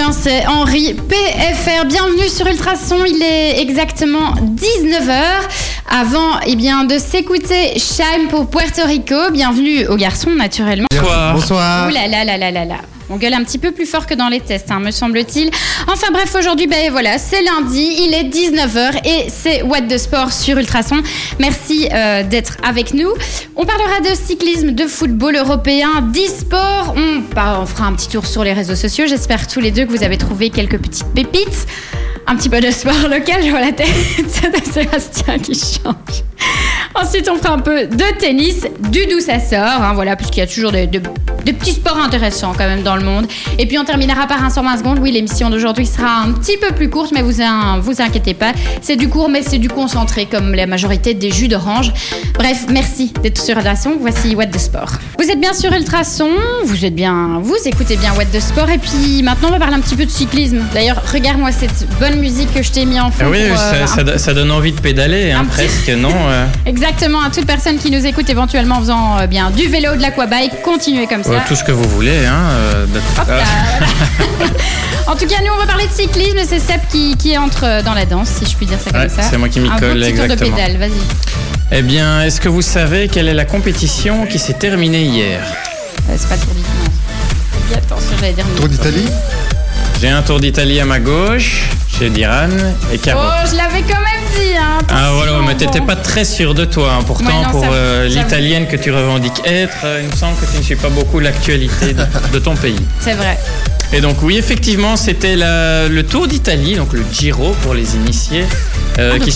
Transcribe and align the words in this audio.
hein, 0.00 0.12
c'est 0.12 0.46
Henri 0.46 0.94
PFR. 0.94 1.86
Bienvenue 1.86 2.28
sur 2.28 2.46
Ultrason, 2.46 3.04
il 3.06 3.22
est 3.22 3.60
exactement 3.62 4.34
19h. 4.34 5.22
Avant 5.90 6.38
eh 6.46 6.54
bien, 6.54 6.84
de 6.84 6.98
s'écouter 6.98 7.78
Shime 7.78 8.28
pour 8.28 8.50
Puerto 8.50 8.82
Rico, 8.84 9.30
bienvenue 9.32 9.86
aux 9.86 9.96
garçons 9.96 10.34
naturellement. 10.34 10.86
Bonsoir. 10.90 11.34
Bonsoir. 11.34 11.88
Ouh 11.88 11.94
là 11.94 12.08
là 12.08 12.24
là 12.24 12.36
là 12.36 12.50
là 12.50 12.64
là. 12.66 12.76
On 13.10 13.16
gueule 13.16 13.34
un 13.34 13.44
petit 13.44 13.58
peu 13.58 13.72
plus 13.72 13.86
fort 13.86 14.06
que 14.06 14.14
dans 14.14 14.28
les 14.28 14.40
tests, 14.40 14.70
hein, 14.70 14.80
me 14.80 14.90
semble-t-il. 14.90 15.50
Enfin 15.88 16.08
bref, 16.12 16.34
aujourd'hui, 16.38 16.66
ben 16.66 16.90
voilà, 16.90 17.18
c'est 17.18 17.42
lundi, 17.42 17.96
il 18.00 18.14
est 18.14 18.24
19h 18.24 19.06
et 19.06 19.26
c'est 19.28 19.62
What 19.62 19.82
de 19.82 19.98
Sport 19.98 20.32
sur 20.32 20.56
Ultrason. 20.58 21.02
Merci 21.38 21.88
euh, 21.92 22.22
d'être 22.22 22.56
avec 22.62 22.94
nous. 22.94 23.10
On 23.56 23.66
parlera 23.66 24.00
de 24.00 24.14
cyclisme, 24.14 24.72
de 24.72 24.86
football 24.86 25.36
européen, 25.36 26.00
d'e-sport. 26.00 26.94
On, 26.96 27.22
bah, 27.34 27.58
on 27.60 27.66
fera 27.66 27.86
un 27.86 27.92
petit 27.92 28.08
tour 28.08 28.26
sur 28.26 28.42
les 28.42 28.52
réseaux 28.52 28.76
sociaux. 28.76 29.04
J'espère 29.06 29.46
tous 29.46 29.60
les 29.60 29.70
deux 29.70 29.84
que 29.84 29.90
vous 29.90 30.02
avez 30.02 30.16
trouvé 30.16 30.50
quelques 30.50 30.78
petites 30.78 31.06
pépites. 31.14 31.66
Un 32.26 32.36
petit 32.36 32.48
peu 32.48 32.60
de 32.60 32.70
sport 32.70 33.08
local, 33.10 33.42
je 33.44 33.50
vois 33.50 33.60
la 33.60 33.72
tête 33.72 33.88
de 34.16 34.72
Sébastien 34.72 35.38
qui 35.38 35.54
change. 35.54 36.24
Ensuite, 36.94 37.28
on 37.28 37.36
fera 37.36 37.54
un 37.54 37.58
peu 37.58 37.86
de 37.86 38.18
tennis, 38.18 38.66
du 38.90 39.06
d'où 39.06 39.18
ça 39.20 39.40
sort, 39.40 39.82
hein, 39.82 39.92
voilà, 39.94 40.14
puisqu'il 40.14 40.40
y 40.40 40.42
a 40.42 40.46
toujours 40.46 40.70
des, 40.70 40.86
petits 41.44 41.72
sports 41.72 41.98
intéressants 41.98 42.52
quand 42.56 42.66
même 42.66 42.82
dans 42.82 42.96
le 42.96 43.02
monde. 43.04 43.26
Et 43.58 43.66
puis 43.66 43.78
on 43.78 43.84
terminera 43.84 44.26
par 44.26 44.42
un 44.44 44.48
120 44.50 44.78
secondes. 44.78 44.98
Oui, 45.00 45.10
l'émission 45.10 45.50
d'aujourd'hui 45.50 45.86
sera 45.86 46.22
un 46.22 46.32
petit 46.32 46.56
peu 46.56 46.72
plus 46.72 46.88
courte, 46.88 47.12
mais 47.12 47.22
vous 47.22 47.34
vous 47.80 48.00
inquiétez 48.00 48.34
pas, 48.34 48.52
c'est 48.80 48.96
du 48.96 49.08
court, 49.08 49.28
mais 49.28 49.42
c'est 49.42 49.58
du 49.58 49.68
concentré, 49.68 50.26
comme 50.26 50.54
la 50.54 50.66
majorité 50.66 51.14
des 51.14 51.30
jus 51.30 51.48
d'orange. 51.48 51.92
Bref, 52.34 52.66
merci 52.70 53.12
d'être 53.22 53.40
sur 53.40 53.56
Ultrason. 53.56 53.96
Voici 54.00 54.34
What 54.36 54.46
de 54.46 54.58
Sport. 54.58 54.92
Vous 55.18 55.30
êtes 55.30 55.40
bien 55.40 55.52
sur 55.52 55.72
Ultrason, 55.72 56.30
vous 56.64 56.84
êtes 56.84 56.94
bien, 56.94 57.40
vous 57.42 57.56
écoutez 57.64 57.96
bien 57.96 58.12
What 58.14 58.26
de 58.32 58.40
Sport, 58.40 58.70
et 58.70 58.78
puis 58.78 59.22
maintenant 59.22 59.48
on 59.48 59.52
va 59.52 59.58
parler 59.58 59.74
un 59.76 59.80
petit 59.80 59.96
peu 59.96 60.04
de 60.04 60.10
cyclisme. 60.10 60.58
D'ailleurs, 60.72 61.02
regarde-moi 61.12 61.50
cette 61.52 61.86
bonne 61.98 62.18
musique 62.20 62.52
que 62.54 62.62
je 62.62 62.70
t'ai 62.70 62.84
mis 62.84 63.00
en 63.00 63.10
fond. 63.10 63.24
Ah 63.26 63.30
oui, 63.30 63.48
pour, 63.48 63.58
euh, 63.58 63.86
ça, 63.86 63.86
ça 63.86 64.04
do- 64.04 64.18
ça 64.18 64.32
donne 64.34 64.50
envie 64.50 64.72
de 64.72 64.80
pédaler, 64.80 65.32
hein, 65.32 65.44
presque, 65.48 65.88
non 65.90 66.10
euh, 66.28 66.46
Exactement, 66.66 66.83
à 66.88 67.30
toute 67.30 67.46
personne 67.46 67.78
qui 67.78 67.90
nous 67.90 68.04
écoute 68.04 68.28
éventuellement 68.28 68.76
en 68.76 68.80
faisant 68.80 69.18
euh, 69.18 69.26
bien 69.26 69.50
du 69.50 69.68
vélo, 69.68 69.96
de 69.96 70.02
l'aquabike, 70.02 70.60
continuez 70.62 71.06
comme 71.06 71.22
ça. 71.24 71.30
ouais, 71.30 71.38
Tout 71.48 71.54
ce 71.56 71.64
que 71.64 71.72
vous 71.72 71.88
voulez. 71.88 72.26
Hein, 72.26 72.38
euh, 72.50 72.86
de- 72.86 72.98
Hop 72.98 73.16
là, 73.16 73.24
voilà. 73.26 73.44
en 75.06 75.16
tout 75.16 75.26
cas, 75.26 75.36
nous, 75.44 75.52
on 75.54 75.58
va 75.58 75.66
parler 75.66 75.86
de 75.86 75.92
cyclisme 75.92 76.38
c'est 76.46 76.58
Seb 76.60 76.80
qui, 76.90 77.16
qui 77.16 77.38
entre 77.38 77.82
dans 77.84 77.94
la 77.94 78.04
danse, 78.04 78.28
si 78.28 78.44
je 78.50 78.54
puis 78.56 78.66
dire 78.66 78.78
ça 78.84 78.90
comme 78.90 79.00
Ouais, 79.00 79.08
ça. 79.08 79.22
c'est 79.22 79.38
moi 79.38 79.48
qui 79.48 79.60
m'y 79.60 79.68
Un 79.70 79.76
colle, 79.78 79.94
beau 79.94 80.04
petit 80.04 80.12
tour 80.14 80.26
de 80.26 80.32
exactement. 80.32 80.56
pédale, 80.56 80.76
vas-y. 80.76 80.90
Eh 81.72 81.82
bien, 81.82 82.22
est-ce 82.22 82.40
que 82.40 82.48
vous 82.50 82.62
savez 82.62 83.08
quelle 83.08 83.28
est 83.28 83.34
la 83.34 83.46
compétition 83.46 84.26
qui 84.26 84.38
s'est 84.38 84.52
terminée 84.54 85.04
hier 85.04 85.40
Euh, 86.10 86.14
c'est 86.18 86.28
pas 86.28 86.34
le 86.36 86.40
tour 86.42 86.54
d'Italie. 86.54 87.76
attention, 87.76 88.16
j'allais 88.20 88.32
dire. 88.34 88.44
Tour 88.56 88.68
d'Italie 88.68 89.08
J'ai 90.00 90.08
un 90.10 90.22
tour 90.22 90.38
d'Italie 90.38 90.80
à 90.80 90.84
ma 90.84 91.00
gauche, 91.00 91.62
chez 91.98 92.10
Diran 92.10 92.48
et 92.92 92.98
Caro. 92.98 93.20
Oh, 93.24 93.46
je 93.50 93.56
l'avais 93.56 93.80
quand 93.82 94.00
même 94.00 94.23
dit, 94.36 94.56
hein. 94.58 94.78
Ah 94.90 95.10
voilà, 95.14 95.32
mais 95.46 95.54
t'étais 95.56 95.80
pas 95.80 95.96
très 95.96 96.24
sûr 96.24 96.54
de 96.54 96.64
toi. 96.64 96.94
hein. 96.98 97.04
Pourtant, 97.06 97.26
Ouais, 97.26 97.44
non, 97.44 97.50
pour 97.50 97.64
euh, 97.70 98.06
l'italienne 98.08 98.66
que 98.66 98.76
tu 98.76 98.90
revendiques 98.92 99.40
être, 99.44 99.76
euh, 99.84 100.00
il 100.02 100.10
me 100.10 100.16
semble 100.16 100.36
que 100.38 100.46
tu 100.50 100.58
ne 100.58 100.62
suis 100.62 100.76
pas 100.76 100.88
beaucoup 100.88 101.20
l'actualité 101.20 101.92
de, 101.94 102.04
de 102.32 102.38
ton 102.38 102.54
pays. 102.54 102.76
C'est 103.00 103.14
vrai. 103.14 103.38
Et 103.92 104.00
donc 104.00 104.16
oui, 104.22 104.36
effectivement, 104.38 104.96
c'était 104.96 105.36
le 105.36 106.02
Tour 106.02 106.26
d'Italie, 106.26 106.74
donc 106.74 106.92
le 106.92 107.04
Giro 107.12 107.54
pour 107.62 107.74
les 107.74 107.94
initiés, 107.94 108.44
euh, 108.98 109.12
Ah, 109.16 109.18
qui 109.20 109.32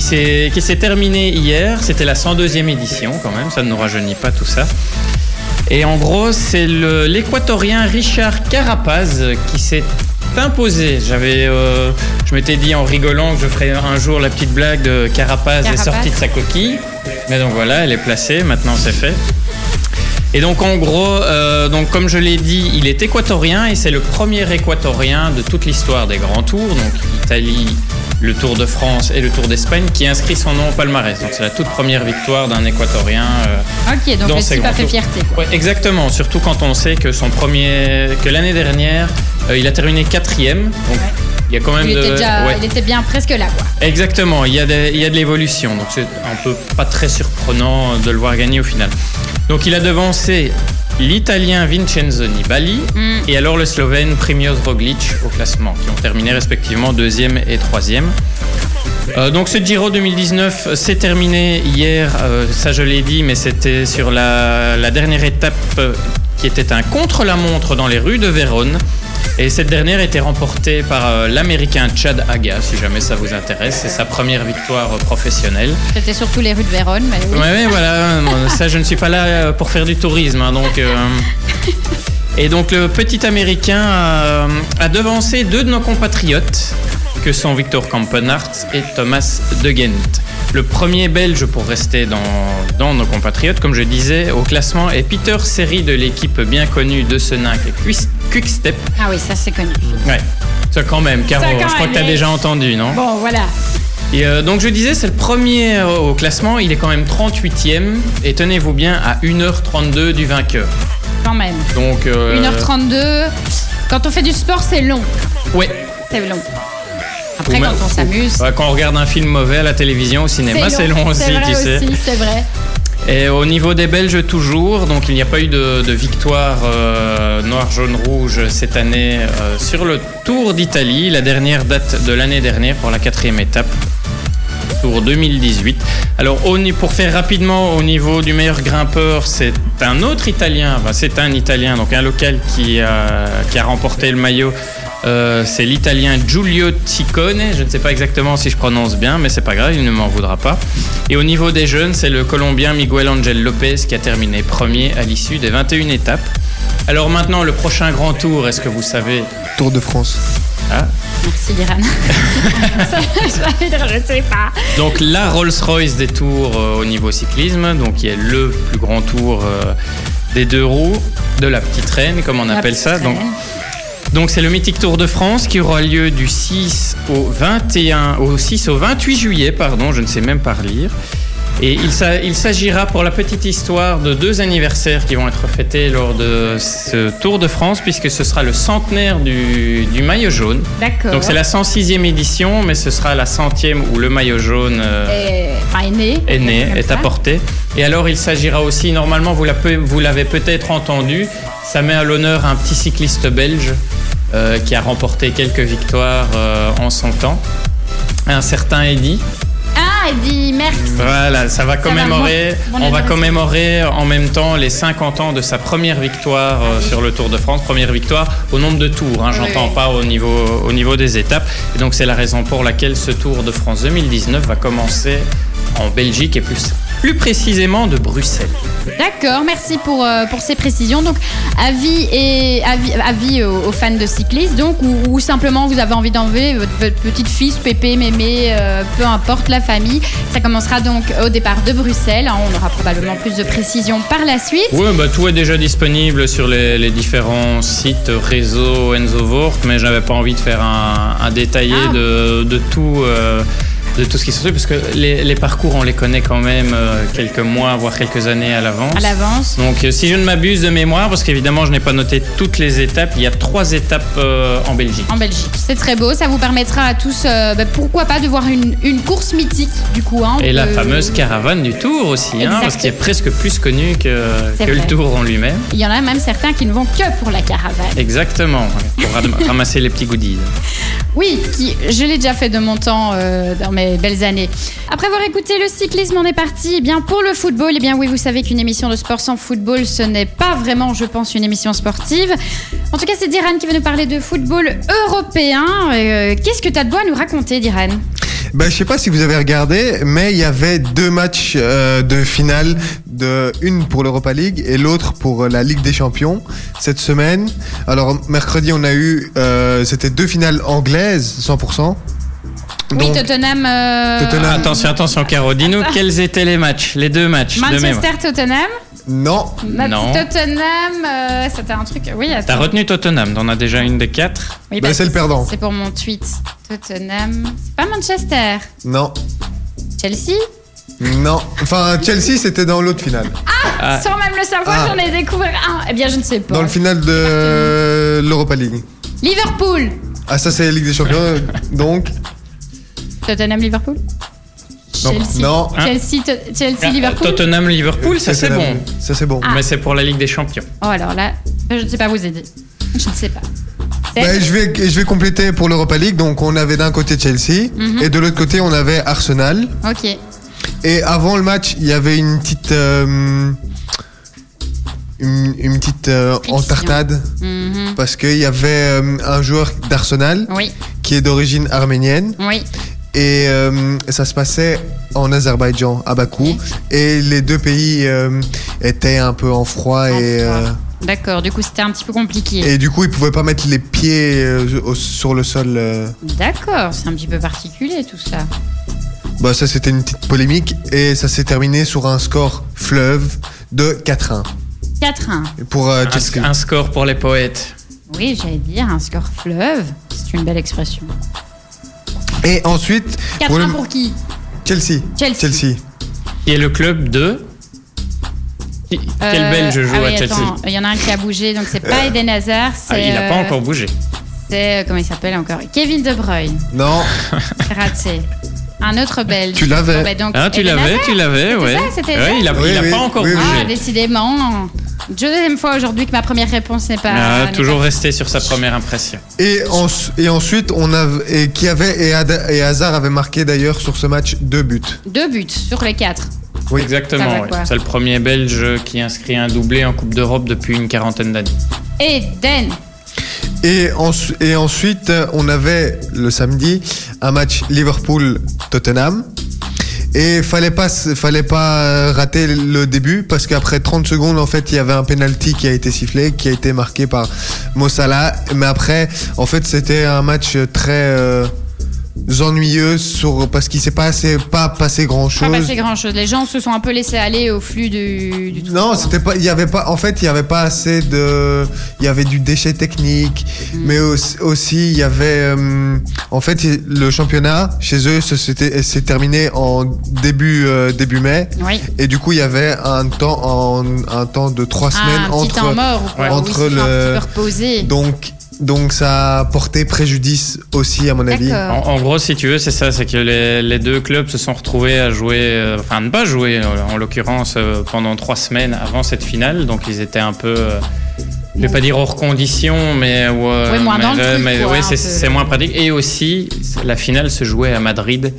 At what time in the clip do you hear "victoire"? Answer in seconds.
32.04-32.48, 74.44-74.88, 125.92-126.58, 216.00-216.62, 217.92-218.26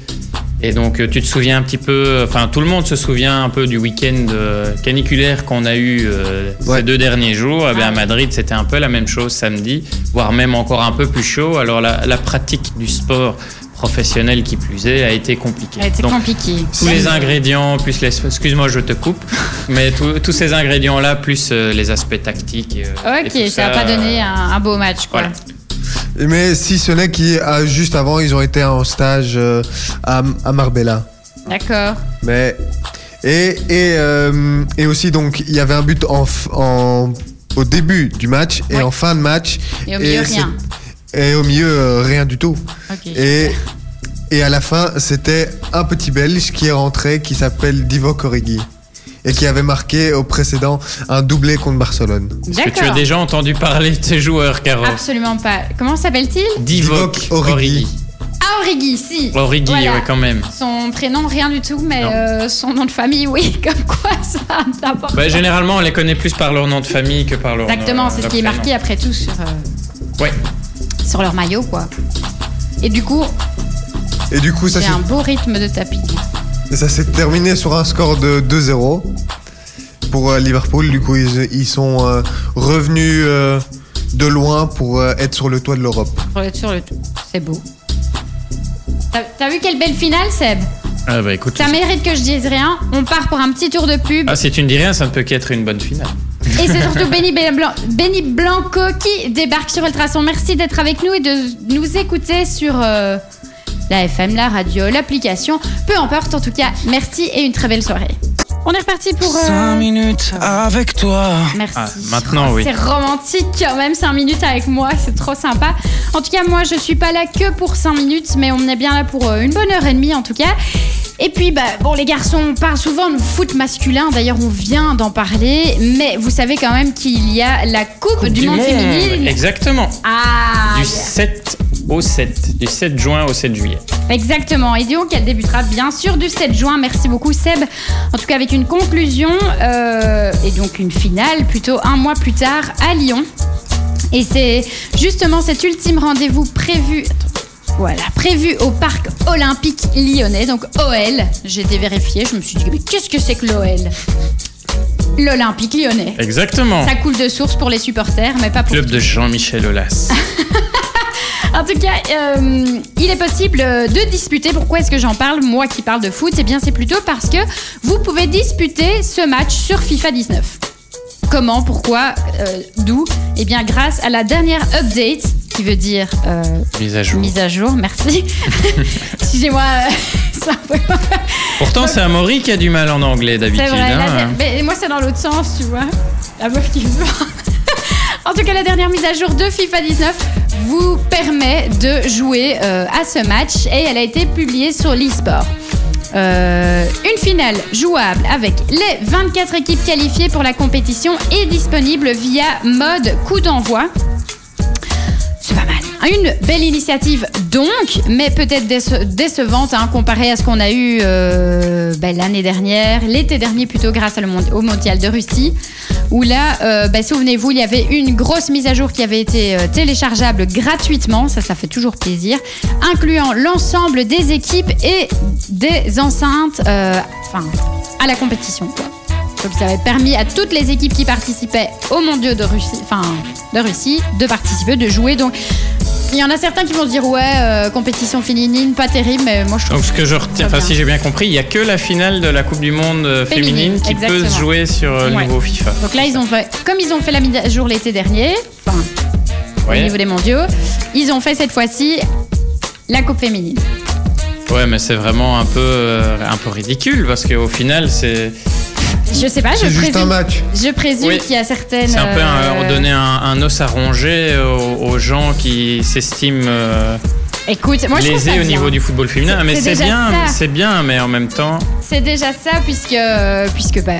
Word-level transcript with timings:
Et 0.66 0.72
donc, 0.72 1.02
euh, 1.02 1.08
tu 1.10 1.22
te 1.22 1.28
souviens 1.28 1.58
un 1.58 1.62
petit 1.62 1.78
peu, 1.78 2.24
enfin, 2.26 2.48
tout 2.48 2.62
le 2.62 2.66
monde 2.68 2.88
se 2.88 2.96
souvient 2.96 3.44
un 3.44 3.50
peu 3.50 3.68
du 3.68 3.78
week-end 3.78 4.28
euh, 4.30 4.74
caniculaire 4.82 5.44
qu'on 5.44 5.66
a 5.66 5.76
eu 5.76 6.06
euh, 6.06 6.52
Ouais. 6.66 6.78
ces 6.78 6.84
deux 6.84 6.98
derniers 6.98 7.34
jours. 7.34 7.68
Eh 7.70 7.76
bien, 7.76 7.86
Ah 7.86 7.88
à 7.88 7.92
oui. 7.92 7.96
Madrid, 7.98 8.32
c'était 8.32 8.54
un 8.54 8.64
peu 8.64 8.80
la 8.80 8.88
même 8.88 9.06
chose 9.08 9.34
samedi, 9.34 9.84
voire 10.14 10.32
même 10.32 10.56
encore 10.56 10.82
un 10.82 10.94
peu 10.94 11.06
plus 11.06 11.22
chaud. 11.22 11.58
Alors, 11.58 11.82
la, 11.82 12.06
la 12.06 12.18
pratique 12.18 12.72
du 12.78 12.88
sport 12.88 13.36
professionnel 13.74 14.44
qui 14.44 14.56
plus 14.56 14.88
est 14.88 15.04
a 15.04 15.10
été 15.12 15.36
compliquée. 15.36 15.80
Ça 15.82 15.86
a 15.86 15.90
été 15.90 16.02
Donc, 16.02 16.12
compliqué. 16.14 16.54
tous 16.80 16.88
les 16.88 17.08
ingrédients, 17.08 17.76
plus 17.78 18.00
les... 18.00 18.26
Excuse-moi, 18.26 18.70
je 18.70 18.80
te 18.80 18.94
coupe. 18.94 19.22
Mais 19.68 19.92
tous- 19.92 20.20
tous 20.22 20.32
ces 20.32 20.54
ingrédients-là, 20.54 21.18
plus 21.18 21.50
euh, 21.52 21.74
les 21.74 21.92
aspects 21.92 22.22
tactiques. 22.24 22.78
euh, 23.06 23.22
Ok, 23.26 23.50
ça 23.50 23.64
n'a 23.68 23.70
pas 23.72 23.84
donné 23.84 24.22
euh, 24.22 24.24
un, 24.24 24.52
un 24.52 24.60
beau 24.62 24.78
match, 24.78 25.08
quoi. 25.12 25.24
voilà. 25.24 25.34
Mais 26.16 26.56
si 26.56 26.78
ce 26.80 26.92
n'est 26.92 27.10
qu'il 27.12 27.40
ah, 27.44 27.66
juste 27.66 27.96
avant, 27.96 28.20
ils 28.20 28.34
ont 28.36 28.42
été 28.42 28.64
en 28.64 28.84
stage 28.84 29.34
euh, 29.36 29.62
à, 30.04 30.22
à 30.46 30.52
Marbella. 30.52 31.06
D'accord. 31.50 31.96
Mais 32.24 32.56
et 33.24 33.56
et, 33.70 33.96
euh, 33.98 34.64
et 34.78 34.86
aussi 34.86 35.12
donc 35.12 35.40
il 35.42 35.54
y 35.54 35.60
avait 35.60 35.74
un 35.74 35.82
but 35.82 36.04
en, 36.06 36.26
en 36.52 37.14
au 37.56 37.64
début 37.64 38.10
du 38.10 38.28
match 38.28 38.62
et 38.70 38.76
Ouais. 38.76 38.82
en 38.82 38.92
fin 38.92 39.16
de 39.16 39.22
match 39.22 39.60
Et 39.88 39.96
au 39.96 40.00
milieu, 40.00 40.22
rien. 40.22 40.54
et 41.14 41.34
au 41.36 41.44
milieu 41.44 41.68
euh, 41.68 42.02
rien 42.04 42.26
du 42.26 42.38
tout. 42.38 42.56
Et 43.16 43.50
et 44.32 44.42
à 44.44 44.50
la 44.50 44.62
fin 44.62 44.92
c'était 44.98 45.50
un 45.74 45.84
petit 45.84 46.12
Belge 46.12 46.52
qui 46.52 46.68
est 46.68 46.72
rentré 46.72 47.22
qui 47.22 47.36
s'appelle 47.36 47.88
Divock 47.88 48.24
Origi 48.26 48.60
et 49.26 49.34
qui 49.34 49.46
avait 49.48 49.64
marqué 49.64 50.14
au 50.14 50.24
précédent 50.24 50.80
un 51.10 51.22
doublé 51.22 51.56
contre 51.58 51.78
Barcelone. 51.78 52.30
Est-ce 52.50 52.62
que 52.62 52.70
tu 52.70 52.84
as 52.84 52.90
déjà 52.92 53.18
entendu 53.18 53.54
parler 53.54 53.92
de 53.92 54.04
ces 54.04 54.20
joueurs, 54.20 54.62
Caro 54.64 54.86
Absolument 54.86 55.38
pas. 55.38 55.60
Comment 55.78 55.96
s'appelle-t-il? 55.96 56.64
Divock 56.64 57.28
Origi. 57.32 57.52
Origi. 57.52 57.88
Ah, 58.42 58.60
Origi, 58.62 58.98
si. 58.98 59.32
Origi, 59.34 59.64
Voilà. 59.72 59.94
ouais, 59.94 60.04
quand 60.06 60.18
même. 60.18 60.42
Son 60.58 60.92
prénom, 60.92 61.26
rien 61.28 61.50
du 61.50 61.62
tout, 61.62 61.80
mais 61.80 62.04
euh, 62.04 62.50
son 62.50 62.74
nom 62.74 62.84
de 62.86 62.92
famille, 62.92 63.26
oui, 63.26 63.54
comme 63.64 63.82
quoi 63.86 64.12
ça 64.22 64.40
l'importance. 64.82 65.16
Bah, 65.16 65.30
généralement, 65.30 65.78
on 65.78 65.80
les 65.80 65.94
connaît 65.94 66.16
plus 66.16 66.34
par 66.34 66.52
leur 66.52 66.68
nom 66.68 66.82
de 66.82 66.86
famille 66.86 67.26
que 67.26 67.36
par 67.36 67.56
leur 67.56 67.70
Exactement, 67.70 68.08
euh, 68.08 68.10
c'est 68.14 68.24
ce 68.24 68.28
qui 68.28 68.40
est 68.40 68.44
marqué 68.44 68.74
après 68.74 68.98
tout 68.98 69.14
sur, 69.14 69.32
euh, 69.40 70.22
Ouais. 70.24 70.34
sur 71.08 71.22
leur 71.22 71.34
maillot, 71.34 71.64
quoi. 71.64 71.88
Et 72.82 72.90
du 72.90 73.02
coup, 73.02 73.24
Et 74.34 74.42
du 74.42 74.52
coup 74.52 74.68
ça 74.68 74.82
s'est 74.82 74.88
un 74.88 75.00
beau 75.00 75.20
rythme 75.22 75.58
de 75.58 75.68
tapis. 75.68 76.00
Et 76.74 76.76
ça 76.76 76.90
s'est 76.90 77.06
terminé 77.06 77.56
sur 77.56 77.76
un 77.76 77.84
score 77.86 78.18
de 78.18 78.42
2-0 78.42 79.04
pour 80.12 80.32
euh, 80.32 80.40
Liverpool. 80.40 80.90
Du 80.90 81.00
coup, 81.00 81.16
ils, 81.16 81.48
ils 81.52 81.68
sont 81.68 82.04
euh, 82.08 82.24
revenus 82.56 83.22
euh, 83.28 83.60
de 84.16 84.26
loin 84.26 84.66
pour 84.66 85.04
être 85.06 85.36
sur 85.36 85.50
le 85.50 85.60
toit 85.60 85.76
de 85.76 85.82
l'Europe. 85.82 86.10
Pour 86.34 86.42
être 86.42 86.56
sur 86.56 86.72
le 86.72 86.82
tout. 86.82 87.00
C'est 87.32 87.40
beau. 87.42 87.62
T'as- 89.12 89.22
T'as 89.38 89.50
vu 89.52 89.60
quelle 89.62 89.78
belle 89.78 89.94
finale, 89.94 90.32
Seb? 90.32 90.58
Ah 91.06 91.22
bah 91.22 91.34
écoute. 91.36 91.56
Ça 91.58 91.68
mérite 91.68 92.02
que 92.02 92.16
je 92.16 92.22
dise 92.22 92.48
rien. 92.48 92.80
On 92.92 93.04
part 93.04 93.28
pour 93.28 93.38
un 93.38 93.52
petit 93.52 93.70
tour 93.70 93.86
de 93.86 93.98
pub. 93.98 94.26
Ah, 94.28 94.36
si 94.36 94.50
tu 94.50 94.64
ne 94.64 94.68
dis 94.68 94.78
rien, 94.78 94.94
ça 94.94 95.06
ne 95.06 95.12
peut 95.12 95.22
qu'être 95.24 95.52
une 95.52 95.66
bonne 95.66 95.80
finale. 95.80 96.08
Et 96.46 96.66
c'est 96.68 96.82
surtout 96.82 97.08
Benny, 97.12 97.32
Blan- 97.32 97.76
Benny 97.90 98.22
Blanco 98.24 98.80
qui 99.00 99.30
débarque 99.30 99.70
sur 99.70 99.86
Ultrason. 99.86 100.24
Merci 100.24 100.56
d'être 100.56 100.80
avec 100.80 101.04
nous 101.04 101.14
et 101.14 101.20
de 101.20 101.76
nous 101.76 101.98
écouter 101.98 102.46
sur 102.46 102.74
euh, 102.82 103.18
la 103.90 104.04
FM, 104.04 104.36
la 104.36 104.50
radio, 104.50 104.90
l'application. 104.90 105.60
Peu 105.88 105.98
importe, 105.98 106.34
en 106.34 106.40
tout 106.42 106.52
cas, 106.52 106.72
merci 106.88 107.24
et 107.34 107.42
une 107.44 107.52
très 107.52 107.68
belle 107.68 107.84
soirée. 107.84 108.16
On 108.66 108.72
est 108.72 108.80
reparti 108.80 109.10
pour. 109.14 109.36
euh, 109.36 109.48
5 109.48 109.76
minutes 109.76 110.34
avec 110.40 110.94
toi. 110.96 111.28
Merci. 111.58 111.74
Ah, 111.76 111.90
maintenant, 112.12 112.54
oui. 112.54 112.64
C'est 112.64 112.72
romantique 112.72 113.46
quand 113.60 113.76
même, 113.76 113.94
5 113.94 114.14
minutes 114.14 114.42
avec 114.44 114.68
moi, 114.68 114.90
c'est 115.04 115.16
trop 115.16 115.36
sympa. 115.36 115.76
En 116.14 116.22
tout 116.22 116.32
cas, 116.32 116.44
moi, 116.48 116.64
je 116.64 116.76
suis 116.76 116.96
pas 116.96 117.12
là 117.12 117.26
que 117.26 117.52
pour 117.52 117.76
5 117.76 117.94
minutes, 117.94 118.36
mais 118.38 118.52
on 118.54 118.68
est 118.70 118.78
bien 118.78 118.94
là 118.96 119.04
pour 119.04 119.28
euh, 119.30 119.42
une 119.42 119.52
bonne 119.54 119.70
heure 119.72 119.86
et 119.86 119.94
demie 119.94 120.16
en 120.16 120.22
tout 120.22 120.34
cas. 120.34 120.56
Et 121.20 121.30
puis, 121.30 121.52
bah, 121.52 121.62
bon, 121.82 121.94
les 121.94 122.06
garçons, 122.06 122.40
on 122.52 122.54
parle 122.56 122.78
souvent 122.78 123.10
de 123.10 123.18
foot 123.18 123.54
masculin, 123.54 124.10
d'ailleurs, 124.12 124.38
on 124.42 124.48
vient 124.50 124.96
d'en 124.96 125.12
parler, 125.12 125.78
mais 125.80 126.18
vous 126.18 126.30
savez 126.32 126.56
quand 126.56 126.72
même 126.74 126.94
qu'il 126.94 127.34
y 127.34 127.42
a 127.42 127.66
la 127.66 127.86
Coupe, 127.86 128.26
du, 128.28 128.48
Monde 128.48 128.62
féminine. 128.62 129.28
Exactement. 129.28 129.90
Ah, 130.04 130.80
Du 130.80 130.86
7 130.86 131.58
au 131.90 132.02
7. 132.02 132.58
Du 132.58 132.68
7 132.68 132.98
juin 132.98 133.26
au 133.26 133.34
7 133.34 133.56
juillet. 133.56 133.78
Exactement. 134.10 134.76
Et 134.76 134.86
donc, 134.86 135.14
elle 135.14 135.26
débutera 135.26 135.64
bien 135.64 135.92
sûr 135.92 136.18
du 136.18 136.30
7 136.30 136.54
juin. 136.54 136.78
Merci 136.78 137.08
beaucoup, 137.08 137.34
Seb. 137.34 137.60
En 138.14 138.18
tout 138.18 138.26
cas, 138.26 138.36
avec 138.36 138.52
une 138.52 138.66
conclusion 138.66 139.30
euh, 139.62 140.32
et 140.46 140.52
donc 140.52 140.80
une 140.80 140.92
finale 140.92 141.46
plutôt 141.48 141.80
un 141.84 141.98
mois 141.98 142.14
plus 142.16 142.34
tard 142.34 142.64
à 142.90 142.94
Lyon. 142.96 143.24
Et 144.12 144.24
c'est 144.24 144.64
justement 144.98 145.42
cet 145.42 145.64
ultime 145.64 146.00
rendez-vous 146.00 146.46
prévu. 146.46 147.06
Voilà, 147.80 148.04
prévu 148.14 148.56
au 148.60 148.70
parc 148.70 149.08
olympique 149.26 149.82
lyonnais, 149.96 150.46
donc 150.46 150.64
OL. 150.78 151.26
J'ai 151.44 151.62
été 151.62 151.80
vérifiée, 151.80 152.24
je 152.30 152.36
me 152.36 152.42
suis 152.42 152.58
dit, 152.58 152.66
mais 152.72 152.78
qu'est-ce 152.78 153.10
que 153.10 153.20
c'est 153.20 153.34
que 153.34 153.48
l'OL 153.48 153.90
L'Olympique 155.18 155.74
lyonnais. 155.74 156.16
Exactement. 156.20 156.86
Ça 156.86 156.96
coule 156.96 157.18
de 157.18 157.30
source 157.30 157.56
pour 157.56 157.70
les 157.70 157.80
supporters, 157.80 158.36
mais 158.42 158.52
pas 158.52 158.64
pour 158.64 158.74
Club 158.74 158.86
de 158.88 159.00
Jean-Michel 159.00 159.66
Aulas. 159.66 160.10
En 161.54 161.64
tout 161.64 161.78
cas, 161.80 161.94
euh, 162.12 162.66
il 162.98 163.10
est 163.12 163.16
possible 163.16 163.62
euh, 163.62 163.88
de 163.88 164.10
disputer. 164.10 164.50
Pourquoi 164.54 164.80
est-ce 164.80 164.90
que 164.92 164.98
j'en 164.98 165.14
parle 165.14 165.42
Moi 165.44 165.68
qui 165.68 165.82
parle 165.82 166.02
de 166.02 166.10
foot, 166.10 166.34
eh 166.38 166.44
bien 166.44 166.60
c'est 166.64 166.72
plutôt 166.72 167.00
parce 167.06 167.30
que 167.30 167.38
vous 167.84 168.00
pouvez 168.00 168.28
disputer 168.28 169.04
ce 169.04 169.28
match 169.28 169.54
sur 169.54 169.80
FIFA 169.82 170.12
19. 170.12 170.44
Comment? 171.30 171.62
Pourquoi? 171.62 172.16
Euh, 172.40 172.60
D'où? 172.80 173.06
Eh 173.38 173.46
bien 173.46 173.64
grâce 173.64 174.04
à 174.04 174.10
la 174.10 174.24
dernière 174.24 174.62
update, 174.80 175.24
qui 175.56 175.64
veut 175.64 175.76
dire 175.76 176.08
euh, 176.28 176.44
Mise 176.80 176.96
à 176.96 177.04
jour. 177.04 177.20
mise 177.20 177.38
à 177.38 177.48
jour, 177.48 177.72
merci. 177.74 178.26
Excusez-moi, 179.22 179.64
c'est 180.34 180.50
un 180.50 180.56
peu... 180.68 180.76
Pourtant, 181.60 181.86
c'est 181.88 182.02
Amaury 182.02 182.42
qui 182.42 182.52
a 182.52 182.58
du 182.58 182.70
mal 182.72 182.90
en 182.90 183.02
anglais 183.04 183.38
d'habitude. 183.38 183.68
hein. 183.72 184.30
mais 184.40 184.62
moi 184.64 184.74
c'est 184.80 184.88
dans 184.90 185.00
l'autre 185.00 185.18
sens, 185.18 185.56
tu 185.58 185.64
vois. 185.66 185.86
La 186.40 186.50
meuf 186.50 186.72
qui 186.72 186.80
veut. 186.86 187.06
En 188.26 188.34
tout 188.34 188.46
cas, 188.46 188.54
la 188.54 188.64
dernière 188.64 188.90
mise 188.90 189.04
à 189.04 189.12
jour 189.14 189.30
de 189.36 189.44
FIFA 189.50 189.82
19 189.82 190.16
vous 190.66 190.98
permet 191.10 191.70
de 191.82 192.08
jouer 192.08 192.58
euh, 192.62 192.86
à 192.88 193.04
ce 193.06 193.26
match 193.28 193.66
et 193.66 193.86
elle 193.90 193.98
a 193.98 194.02
été 194.02 194.26
publiée 194.26 194.72
sur 194.72 194.96
l'eSport. 194.96 195.46
Euh, 196.16 196.86
une 197.04 197.18
finale 197.18 197.56
jouable 197.72 198.24
avec 198.32 198.54
les 198.70 199.06
24 199.06 199.56
équipes 199.56 199.84
qualifiées 199.86 200.30
pour 200.30 200.44
la 200.44 200.54
compétition 200.54 201.14
est 201.32 201.48
disponible 201.48 202.12
via 202.12 202.46
mode 202.64 203.16
coup 203.26 203.40
d'envoi. 203.40 203.90
C'est 205.46 205.56
pas 205.56 205.66
mal. 205.66 205.76
Une 206.10 206.34
belle 206.48 206.64
initiative 206.64 207.26
donc, 207.52 207.68
mais 208.08 208.30
peut-être 208.30 208.66
déce- 208.66 209.04
décevante 209.04 209.74
hein, 209.74 209.90
comparée 209.92 210.32
à 210.32 210.38
ce 210.38 210.44
qu'on 210.44 210.60
a 210.62 210.72
eu 210.72 211.00
euh, 211.02 211.94
ben, 211.98 212.16
l'année 212.16 212.42
dernière, 212.42 213.02
l'été 213.06 213.38
dernier 213.40 213.66
plutôt 213.66 213.92
grâce 213.92 214.16
au 214.54 214.62
Mondial 214.62 215.00
de 215.00 215.08
Russie, 215.10 215.54
où 216.12 216.22
là, 216.24 216.58
euh, 216.62 216.88
ben, 216.88 217.04
souvenez-vous, 217.04 217.52
il 217.52 217.58
y 217.58 217.62
avait 217.62 217.84
une 217.92 218.16
grosse 218.16 218.50
mise 218.50 218.68
à 218.68 218.74
jour 218.74 218.92
qui 218.94 219.04
avait 219.04 219.20
été 219.20 219.56
euh, 219.56 219.68
téléchargeable 219.72 220.48
gratuitement, 220.48 221.28
ça 221.28 221.42
ça 221.42 221.56
fait 221.56 221.68
toujours 221.68 221.98
plaisir, 221.98 222.38
incluant 222.94 223.34
l'ensemble 223.34 224.06
des 224.06 224.32
équipes 224.32 224.72
et 224.84 225.10
des 225.50 226.00
enceintes 226.00 226.62
euh, 226.68 226.94
enfin, 227.28 227.44
à 228.02 228.08
la 228.08 228.16
compétition. 228.16 228.68
quoi. 228.68 228.86
Donc 229.44 229.52
ça 229.58 229.66
avait 229.66 229.84
permis 229.84 230.16
à 230.16 230.26
toutes 230.26 230.54
les 230.54 230.72
équipes 230.72 230.94
qui 230.94 231.06
participaient 231.06 231.70
aux 231.92 232.02
mondiaux 232.02 232.34
de 232.34 232.44
Russie, 232.44 232.80
enfin 232.82 233.02
de 233.54 233.60
Russie, 233.60 234.02
de 234.20 234.26
participer, 234.26 234.76
de 234.76 234.88
jouer. 234.88 235.16
Donc 235.16 235.34
il 236.14 236.20
y 236.20 236.24
en 236.24 236.30
a 236.30 236.38
certains 236.38 236.64
qui 236.64 236.74
vont 236.74 236.84
se 236.86 236.90
dire 236.90 237.06
ouais, 237.06 237.22
euh, 237.38 237.70
compétition 237.70 238.22
féminine, 238.22 238.74
pas 238.74 238.88
terrible, 238.88 239.24
mais 239.26 239.44
moi 239.46 239.58
je 239.58 239.66
trouve. 239.66 239.78
Donc, 239.78 239.86
ce 239.86 239.92
que 239.92 240.06
je 240.06 240.16
retiens, 240.16 240.46
enfin, 240.46 240.62
si 240.62 240.76
j'ai 240.76 240.86
bien 240.86 240.98
compris, 240.98 241.26
il 241.26 241.32
n'y 241.32 241.40
a 241.40 241.44
que 241.44 241.60
la 241.60 241.78
finale 241.78 242.22
de 242.22 242.28
la 242.28 242.44
Coupe 242.44 242.60
du 242.60 242.72
Monde 242.72 243.06
euh, 243.06 243.26
Féminine, 243.26 243.80
féminine, 243.80 243.82
qui 243.82 243.96
peut 243.96 244.24
se 244.24 244.40
jouer 244.40 244.66
sur 244.66 244.92
euh, 244.94 245.10
le 245.10 245.16
nouveau 245.16 245.42
FIFA. 245.42 245.72
Donc 245.82 245.94
là 245.94 246.06
ils 246.06 246.18
ont 246.18 246.26
fait, 246.26 246.48
comme 246.66 246.80
ils 246.80 246.94
ont 246.94 247.02
fait 247.02 247.12
la 247.12 247.20
mise 247.20 247.36
à 247.36 247.50
jour 247.50 247.68
l'été 247.68 247.92
dernier, 247.92 248.36
enfin 248.66 248.78
au 249.70 249.76
niveau 249.76 249.98
des 249.98 250.06
mondiaux, 250.06 250.42
ils 250.94 251.12
ont 251.12 251.20
fait 251.20 251.36
cette 251.36 251.52
fois-ci 251.52 252.00
la 252.90 253.02
Coupe 253.02 253.20
féminine. 253.20 253.58
Ouais, 254.52 254.68
mais 254.68 254.78
c'est 254.78 254.96
vraiment 254.96 255.40
un 255.40 255.46
peu, 255.46 255.60
euh, 255.60 256.18
un 256.30 256.38
peu 256.38 256.52
ridicule 256.52 257.06
parce 257.08 257.26
qu'au 257.26 257.48
final, 257.48 257.90
c'est 257.90 258.32
Je 259.14 259.28
sais 259.28 259.42
pas, 259.42 259.52
je 259.56 259.68
juste 259.70 259.78
un 259.78 259.92
présume, 259.92 260.08
match. 260.10 260.44
je 260.56 260.72
présume 260.72 261.08
Oui. 261.08 261.18
qu'il 261.20 261.36
y 261.36 261.40
a 261.40 261.44
certaines. 261.44 261.88
c'est 261.88 261.98
un 261.98 262.08
peu 262.14 262.22
un, 262.22 262.56
euh, 262.58 262.62
redonner 262.64 262.92
un, 262.92 263.00
un 263.00 263.42
os 263.42 263.62
à 263.62 263.68
ronger 263.68 264.36
aux, 264.38 264.86
aux 264.88 265.00
gens 265.00 265.34
qui 265.38 265.84
s'estiment 265.84 266.44
euh, 266.48 266.98
Écoute, 267.48 267.88
moi 267.90 268.00
je 268.00 268.08
trouve 268.08 268.20
ça 268.20 268.26
lésés 268.26 268.32
au 268.32 268.34
bien. 268.36 268.44
niveau 268.58 268.70
du 268.70 268.80
football 268.80 269.08
féminin. 269.08 269.38
C'est- 269.40 269.44
Mais 269.46 269.56
c'est 269.56 269.76
bien, 269.84 270.08
c'est 270.28 270.48
bien, 270.48 270.84
mais 270.84 271.00
en 271.00 271.08
même 271.08 271.28
temps, 271.28 271.60
C'est 271.82 272.02
déjà 272.02 272.28
ça, 272.34 272.52
puisque, 272.66 272.96
puisque 273.54 273.84
bah, 273.84 273.94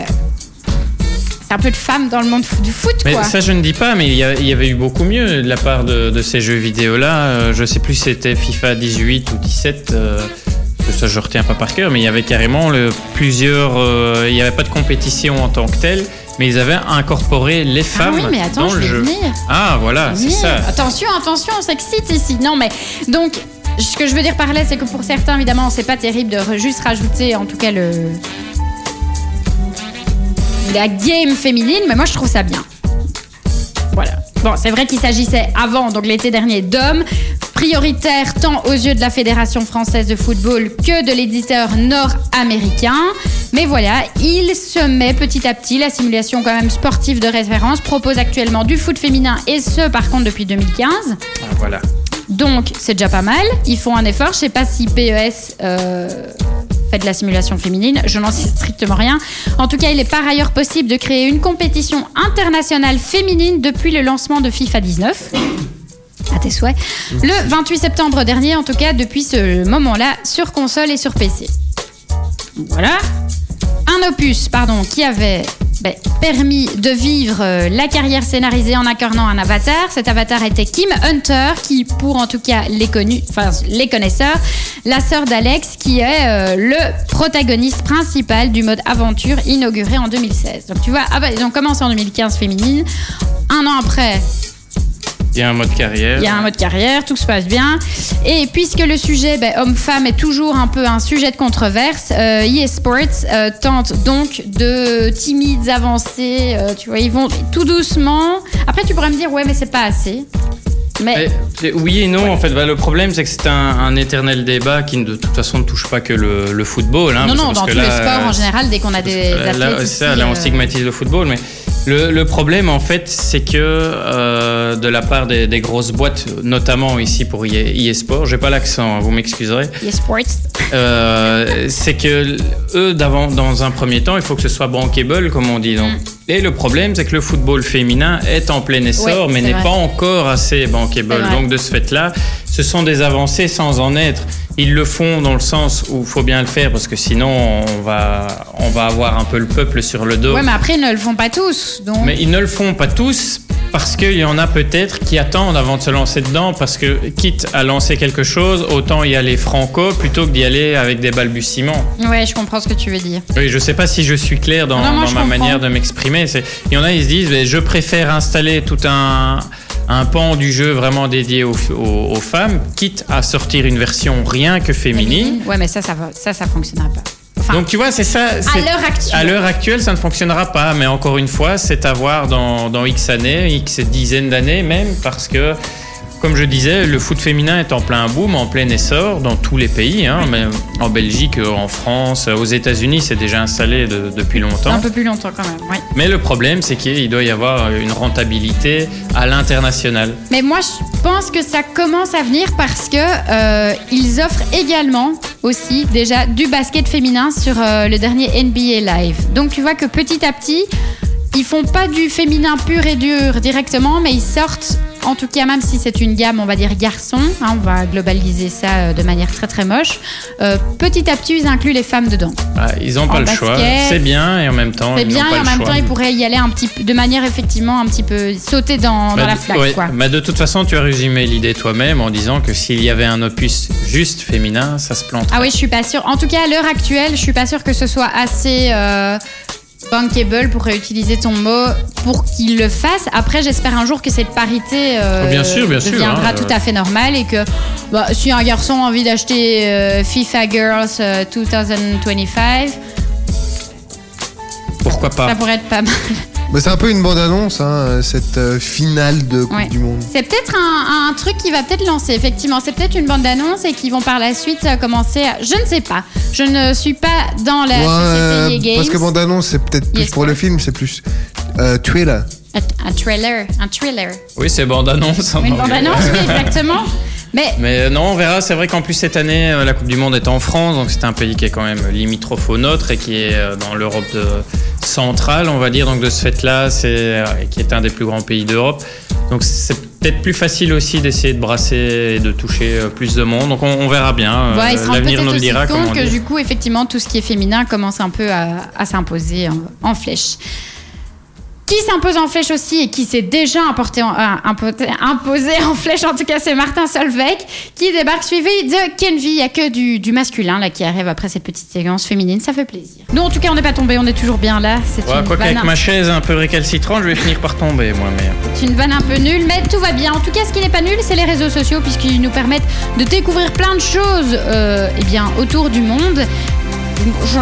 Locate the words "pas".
3.74-3.96, 11.44-11.54, 14.52-14.64, 25.84-25.98, 53.08-53.22, 54.50-54.66, 109.72-109.84, 115.90-116.02, 128.38-128.50, 139.62-139.70, 151.16-151.32, 152.76-152.86, 163.74-163.88, 176.90-177.02, 180.52-180.74, 211.66-211.90, 223.08-223.20, 235.68-235.84, 237.34-237.46, 255.10-255.30, 255.70-255.82, 265.82-266.04, 266.94-267.08, 313.62-313.72, 320.70-320.82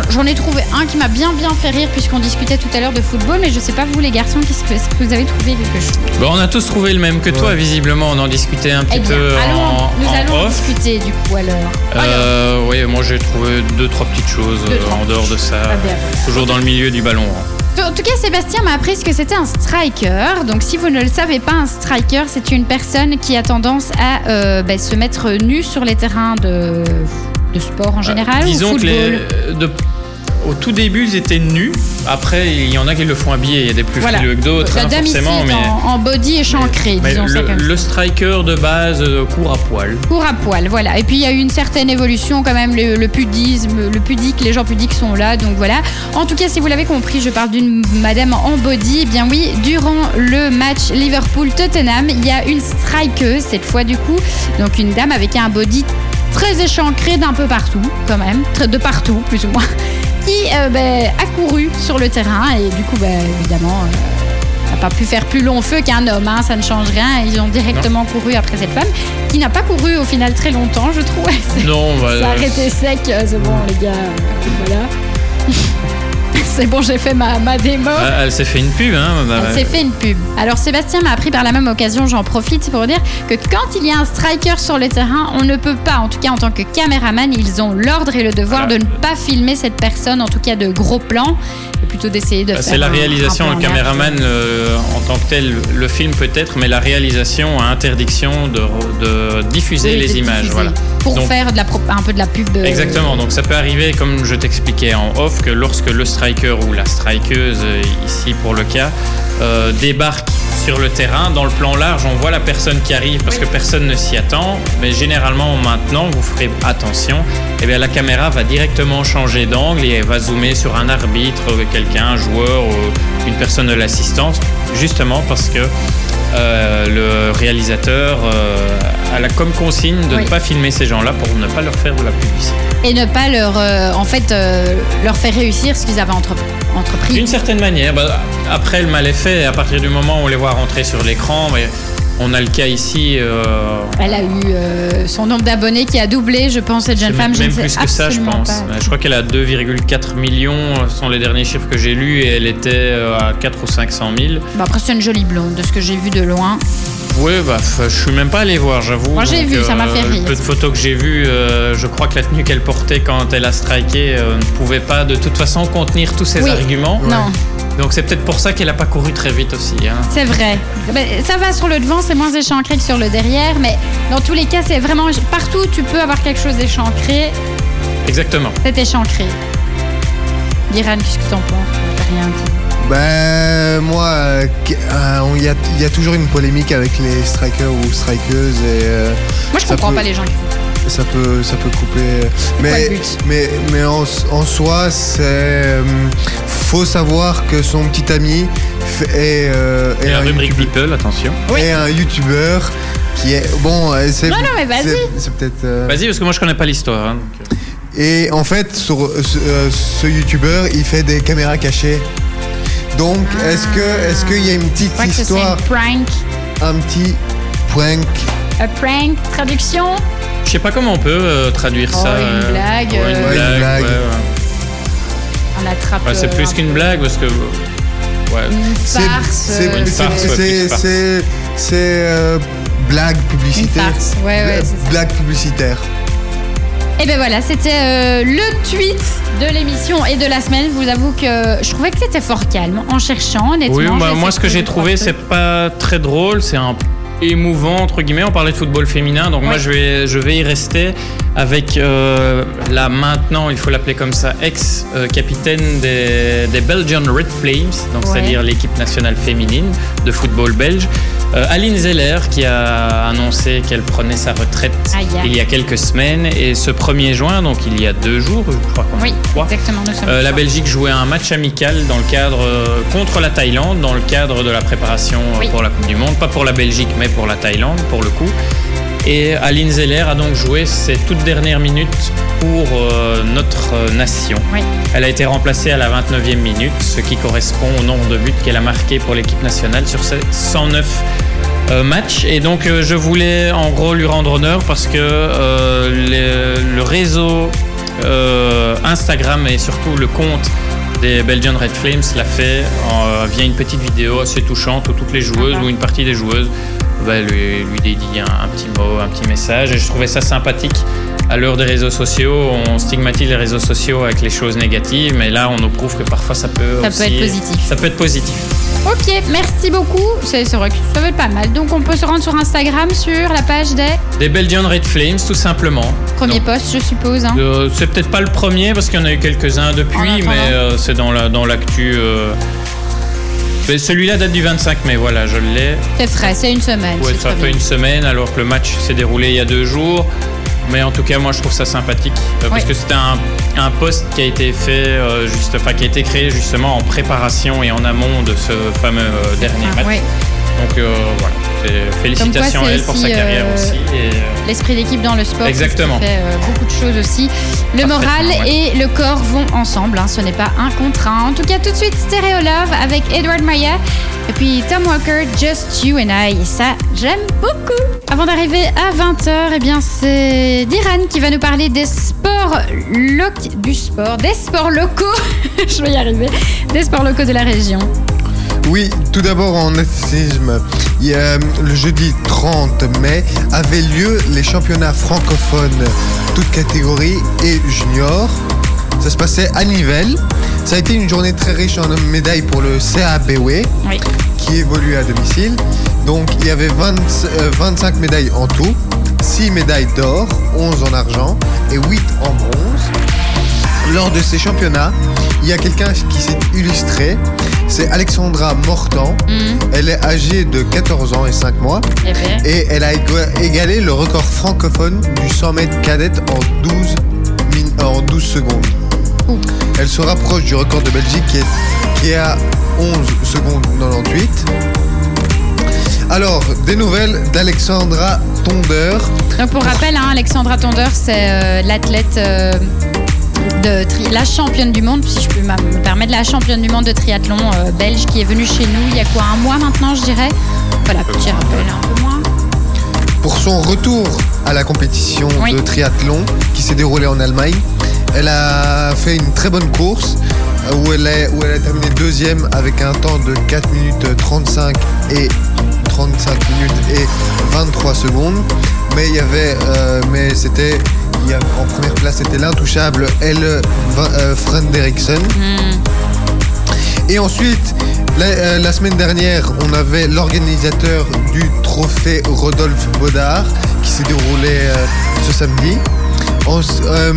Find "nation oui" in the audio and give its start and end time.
283.89-284.59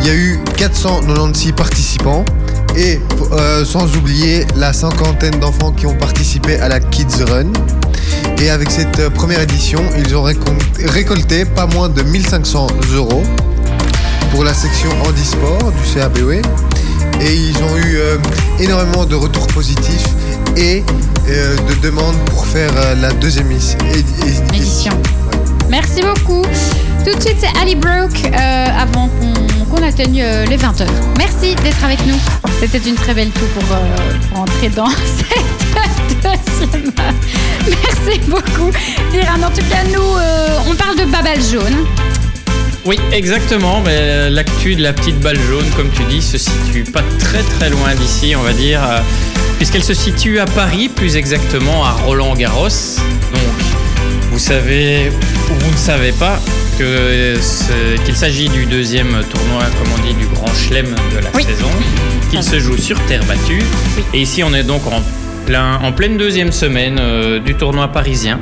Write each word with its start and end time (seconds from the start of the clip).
Il 0.00 0.06
y 0.06 0.10
a 0.10 0.14
eu 0.14 0.38
496 0.56 1.52
participants 1.52 2.24
et 2.76 3.00
euh, 3.32 3.64
sans 3.64 3.94
oublier 3.96 4.46
la 4.56 4.72
cinquantaine 4.72 5.38
d'enfants 5.40 5.72
qui 5.72 5.86
ont 5.86 5.94
participé 5.94 6.58
à 6.60 6.68
la 6.68 6.80
Kids 6.80 7.24
Run. 7.28 7.52
Et 8.40 8.50
avec 8.50 8.70
cette 8.70 8.98
euh, 9.00 9.10
première 9.10 9.40
édition, 9.40 9.82
ils 9.98 10.14
ont 10.16 10.22
récolté 10.22 11.44
pas 11.44 11.66
moins 11.66 11.88
de 11.88 12.02
1500 12.02 12.66
euros 12.94 13.22
pour 14.30 14.44
la 14.44 14.54
section 14.54 14.90
handisport 15.06 15.72
du 15.72 15.94
CABW 15.94 16.32
et 17.20 17.34
ils 17.34 17.56
ont 17.64 17.76
eu 17.78 17.96
euh, 17.96 18.16
énormément 18.60 19.04
de 19.04 19.16
retours 19.16 19.46
positifs 19.48 20.06
et 20.56 20.84
de 21.28 21.74
demandes 21.82 22.16
pour 22.30 22.46
faire 22.46 22.72
la 23.02 23.10
deuxième 23.12 23.50
édi- 23.50 23.76
édi- 23.92 24.54
Édition. 24.56 24.92
Merci 25.68 26.00
beaucoup. 26.00 26.42
Tout 27.04 27.14
de 27.14 27.20
suite, 27.20 27.36
c'est 27.38 27.60
Ali 27.60 27.74
Broke 27.74 28.24
euh, 28.24 28.66
avant 28.80 29.08
qu'on 29.08 29.47
qu'on 29.68 29.82
atteigne 29.82 30.22
euh, 30.22 30.44
les 30.46 30.56
20h. 30.56 30.86
Merci 31.16 31.54
d'être 31.56 31.84
avec 31.84 31.98
nous. 32.06 32.16
C'était 32.60 32.88
une 32.88 32.94
très 32.94 33.14
belle 33.14 33.30
tour 33.30 33.48
pour, 33.48 33.76
euh, 33.76 34.40
entrer 34.40 34.68
dans 34.68 34.88
cette 34.90 36.22
deuxième. 36.22 36.92
Merci 37.66 38.20
beaucoup. 38.26 38.70
Diran, 39.12 39.42
en 39.42 39.50
tout 39.50 39.64
cas, 39.68 39.84
nous, 39.92 40.16
euh, 40.16 40.58
on 40.70 40.74
parle 40.74 40.96
de 40.96 41.04
Babel 41.04 41.40
jaune. 41.42 41.86
Oui, 42.84 42.98
exactement. 43.12 43.82
L'actu 44.30 44.74
de 44.74 44.82
la 44.82 44.92
petite 44.92 45.20
balle 45.20 45.38
jaune, 45.48 45.66
comme 45.76 45.90
tu 45.90 46.02
dis, 46.04 46.22
se 46.22 46.38
situe 46.38 46.84
pas 46.84 47.02
très 47.18 47.42
très 47.42 47.68
loin 47.68 47.94
d'ici, 47.94 48.34
on 48.36 48.42
va 48.42 48.54
dire, 48.54 48.80
puisqu'elle 49.58 49.84
se 49.84 49.92
situe 49.94 50.38
à 50.38 50.46
Paris, 50.46 50.88
plus 50.88 51.16
exactement 51.16 51.84
à 51.84 51.92
Roland-Garros. 51.92 52.68
Donc, 53.32 53.42
vous 54.32 54.38
savez 54.38 55.10
ou 55.50 55.54
vous 55.54 55.70
ne 55.70 55.76
savez 55.76 56.12
pas 56.12 56.38
c'est- 56.84 58.02
qu'il 58.04 58.16
s'agit 58.16 58.48
du 58.48 58.66
deuxième 58.66 59.08
tournoi, 59.32 59.64
comme 59.78 59.92
on 59.98 60.06
dit, 60.06 60.14
du 60.14 60.26
grand 60.26 60.52
chelem 60.54 60.86
de 60.86 61.22
la 61.24 61.30
Oui. 61.34 61.44
saison, 61.44 61.70
qu'il 62.30 62.42
se 62.42 62.58
joue 62.60 62.76
sur 62.76 62.98
terre 63.06 63.24
battue. 63.24 63.62
Et 64.14 64.20
ici, 64.20 64.42
on 64.44 64.54
est 64.54 64.62
donc 64.62 64.86
en, 64.86 65.02
plein, 65.46 65.76
en 65.82 65.92
pleine 65.92 66.16
deuxième 66.16 66.52
semaine 66.52 66.98
euh, 67.00 67.38
du 67.40 67.54
tournoi 67.54 67.88
parisien. 67.88 68.38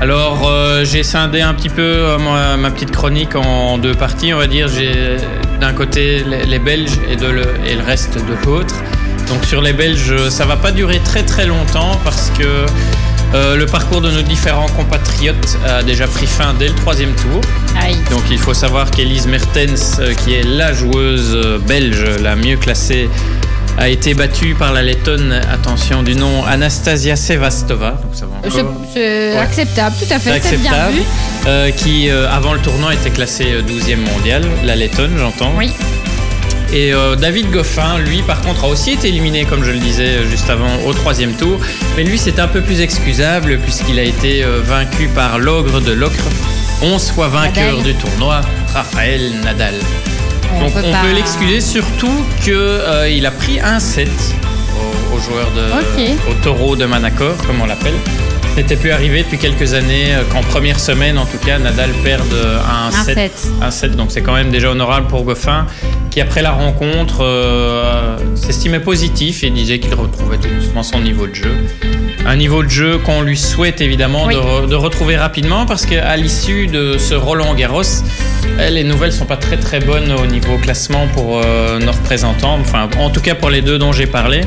Alors, 0.00 0.48
euh, 0.48 0.84
j'ai 0.84 1.02
scindé 1.02 1.40
un 1.40 1.54
petit 1.54 1.68
peu 1.68 1.82
euh, 1.82 2.18
ma, 2.18 2.56
ma 2.56 2.70
petite 2.70 2.90
chronique 2.90 3.36
en 3.36 3.78
deux 3.78 3.94
parties, 3.94 4.34
on 4.34 4.38
va 4.38 4.46
dire. 4.46 4.68
J'ai 4.68 5.16
d'un 5.60 5.72
côté 5.72 6.22
les, 6.28 6.44
les 6.44 6.58
Belges 6.58 6.98
et, 7.10 7.16
de 7.16 7.26
le, 7.26 7.44
et 7.66 7.74
le 7.76 7.82
reste 7.82 8.16
de 8.16 8.34
l'autre. 8.46 8.74
Donc, 9.28 9.44
sur 9.46 9.62
les 9.62 9.72
Belges, 9.72 10.28
ça 10.28 10.44
va 10.44 10.56
pas 10.56 10.72
durer 10.72 11.00
très 11.02 11.22
très 11.22 11.46
longtemps 11.46 11.98
parce 12.04 12.30
que 12.36 12.66
euh, 13.34 13.56
le 13.56 13.66
parcours 13.66 14.00
de 14.00 14.10
nos 14.10 14.22
différents 14.22 14.68
compatriotes 14.68 15.58
a 15.66 15.82
déjà 15.82 16.06
pris 16.06 16.26
fin 16.26 16.54
dès 16.58 16.68
le 16.68 16.74
troisième 16.74 17.12
tour. 17.14 17.40
Aïe. 17.80 17.96
Donc, 18.10 18.22
il 18.30 18.38
faut 18.38 18.54
savoir 18.54 18.90
qu'Elise 18.90 19.26
Mertens, 19.26 19.98
euh, 19.98 20.14
qui 20.14 20.34
est 20.34 20.44
la 20.44 20.72
joueuse 20.72 21.32
euh, 21.34 21.58
belge 21.58 22.04
la 22.22 22.36
mieux 22.36 22.56
classée, 22.56 23.08
a 23.76 23.88
été 23.88 24.14
battue 24.14 24.54
par 24.54 24.72
la 24.72 24.82
lettonne, 24.82 25.32
attention 25.52 26.04
du 26.04 26.14
nom, 26.14 26.44
Anastasia 26.44 27.16
Sevastova. 27.16 27.90
Donc, 28.02 28.14
ça 28.14 28.26
va 28.26 28.48
C'est 28.48 28.60
encore. 28.60 28.76
c'est 28.92 29.32
Ouais. 29.34 29.38
acceptable, 29.38 29.96
tout 29.98 30.14
à 30.14 30.18
fait, 30.20 30.40
c'est 30.40 30.56
bien 30.58 30.70
acceptable. 30.70 30.94
vu. 30.94 31.02
Euh, 31.48 31.70
qui, 31.72 32.08
avant 32.10 32.52
le 32.54 32.60
tournoi, 32.60 32.94
était 32.94 33.10
classée 33.10 33.48
euh, 33.48 33.62
12e 33.62 33.96
mondiale, 34.14 34.44
la 34.64 34.76
lettonne, 34.76 35.16
j'entends. 35.18 35.52
Oui. 35.58 35.72
Et 36.74 36.92
euh, 36.92 37.14
David 37.14 37.52
Goffin, 37.52 37.98
lui, 37.98 38.22
par 38.22 38.40
contre, 38.40 38.64
a 38.64 38.66
aussi 38.68 38.90
été 38.90 39.06
éliminé, 39.06 39.44
comme 39.44 39.62
je 39.62 39.70
le 39.70 39.78
disais 39.78 40.16
euh, 40.16 40.28
juste 40.28 40.50
avant, 40.50 40.82
au 40.84 40.92
troisième 40.92 41.32
tour. 41.34 41.60
Mais 41.96 42.02
lui, 42.02 42.18
c'est 42.18 42.40
un 42.40 42.48
peu 42.48 42.62
plus 42.62 42.80
excusable, 42.80 43.60
puisqu'il 43.60 43.96
a 44.00 44.02
été 44.02 44.42
euh, 44.42 44.60
vaincu 44.60 45.06
par 45.06 45.38
l'ogre 45.38 45.80
de 45.80 45.92
l'ocre, 45.92 46.24
11 46.82 47.10
fois 47.12 47.28
vainqueur 47.28 47.76
Nadal. 47.76 47.82
du 47.84 47.94
tournoi, 47.94 48.40
Raphaël 48.74 49.30
Nadal. 49.44 49.74
Donc 50.58 50.72
on 50.76 50.80
peut, 50.80 51.14
l'excuser, 51.14 51.60
surtout 51.60 52.24
qu'il 52.42 53.24
a 53.24 53.30
pris 53.30 53.60
un 53.60 53.78
set 53.78 54.10
au, 54.76 55.14
au 55.14 55.20
joueur 55.20 55.52
de. 55.52 55.70
Au 56.28 56.34
taureau 56.42 56.74
de 56.74 56.86
Manacor, 56.86 57.36
comme 57.46 57.60
on 57.62 57.66
l'appelle. 57.66 57.94
C'était 58.56 58.76
plus 58.76 58.92
arrivé 58.92 59.24
depuis 59.24 59.38
quelques 59.38 59.74
années, 59.74 60.12
euh, 60.14 60.22
qu'en 60.32 60.40
première 60.42 60.78
semaine, 60.78 61.18
en 61.18 61.26
tout 61.26 61.38
cas, 61.44 61.58
Nadal 61.58 61.90
perde 62.04 62.32
euh, 62.32 62.58
un, 62.60 62.88
Un 62.96 63.04
set. 63.04 63.14
set. 63.14 63.48
Un 63.60 63.70
set, 63.72 63.96
donc 63.96 64.12
c'est 64.12 64.22
quand 64.22 64.32
même 64.32 64.50
déjà 64.50 64.70
honorable 64.70 65.08
pour 65.08 65.24
Goffin, 65.24 65.66
qui 66.12 66.20
après 66.20 66.40
la 66.40 66.52
rencontre 66.52 67.18
euh, 67.24 68.16
s'estimait 68.36 68.78
positif 68.78 69.42
et 69.42 69.50
disait 69.50 69.80
qu'il 69.80 69.92
retrouvait 69.94 70.36
tout 70.38 70.48
doucement 70.48 70.84
son 70.84 71.00
niveau 71.00 71.26
de 71.26 71.34
jeu. 71.34 71.50
Un 72.26 72.36
niveau 72.36 72.62
de 72.62 72.68
jeu 72.68 72.98
qu'on 72.98 73.22
lui 73.22 73.36
souhaite 73.36 73.80
évidemment 73.80 74.26
Oui. 74.26 74.34
de, 74.34 74.40
re- 74.40 74.68
de 74.68 74.74
retrouver 74.76 75.16
rapidement 75.16 75.66
parce 75.66 75.84
qu'à 75.84 76.16
l'issue 76.16 76.68
de 76.68 76.96
ce 76.96 77.14
Roland 77.14 77.54
Garros, 77.54 77.82
eh, 78.60 78.70
les 78.70 78.84
nouvelles 78.84 79.12
sont 79.12 79.26
pas 79.26 79.36
très 79.36 79.56
très 79.56 79.80
bonnes 79.80 80.12
au 80.12 80.26
niveau 80.26 80.56
classement 80.58 81.08
pour 81.08 81.40
euh, 81.44 81.80
nos 81.80 81.90
représentants, 81.92 82.58
enfin 82.60 82.88
en 83.00 83.10
tout 83.10 83.20
cas 83.20 83.34
pour 83.34 83.50
les 83.50 83.62
deux 83.62 83.78
dont 83.78 83.92
j'ai 83.92 84.06
parlé, 84.06 84.42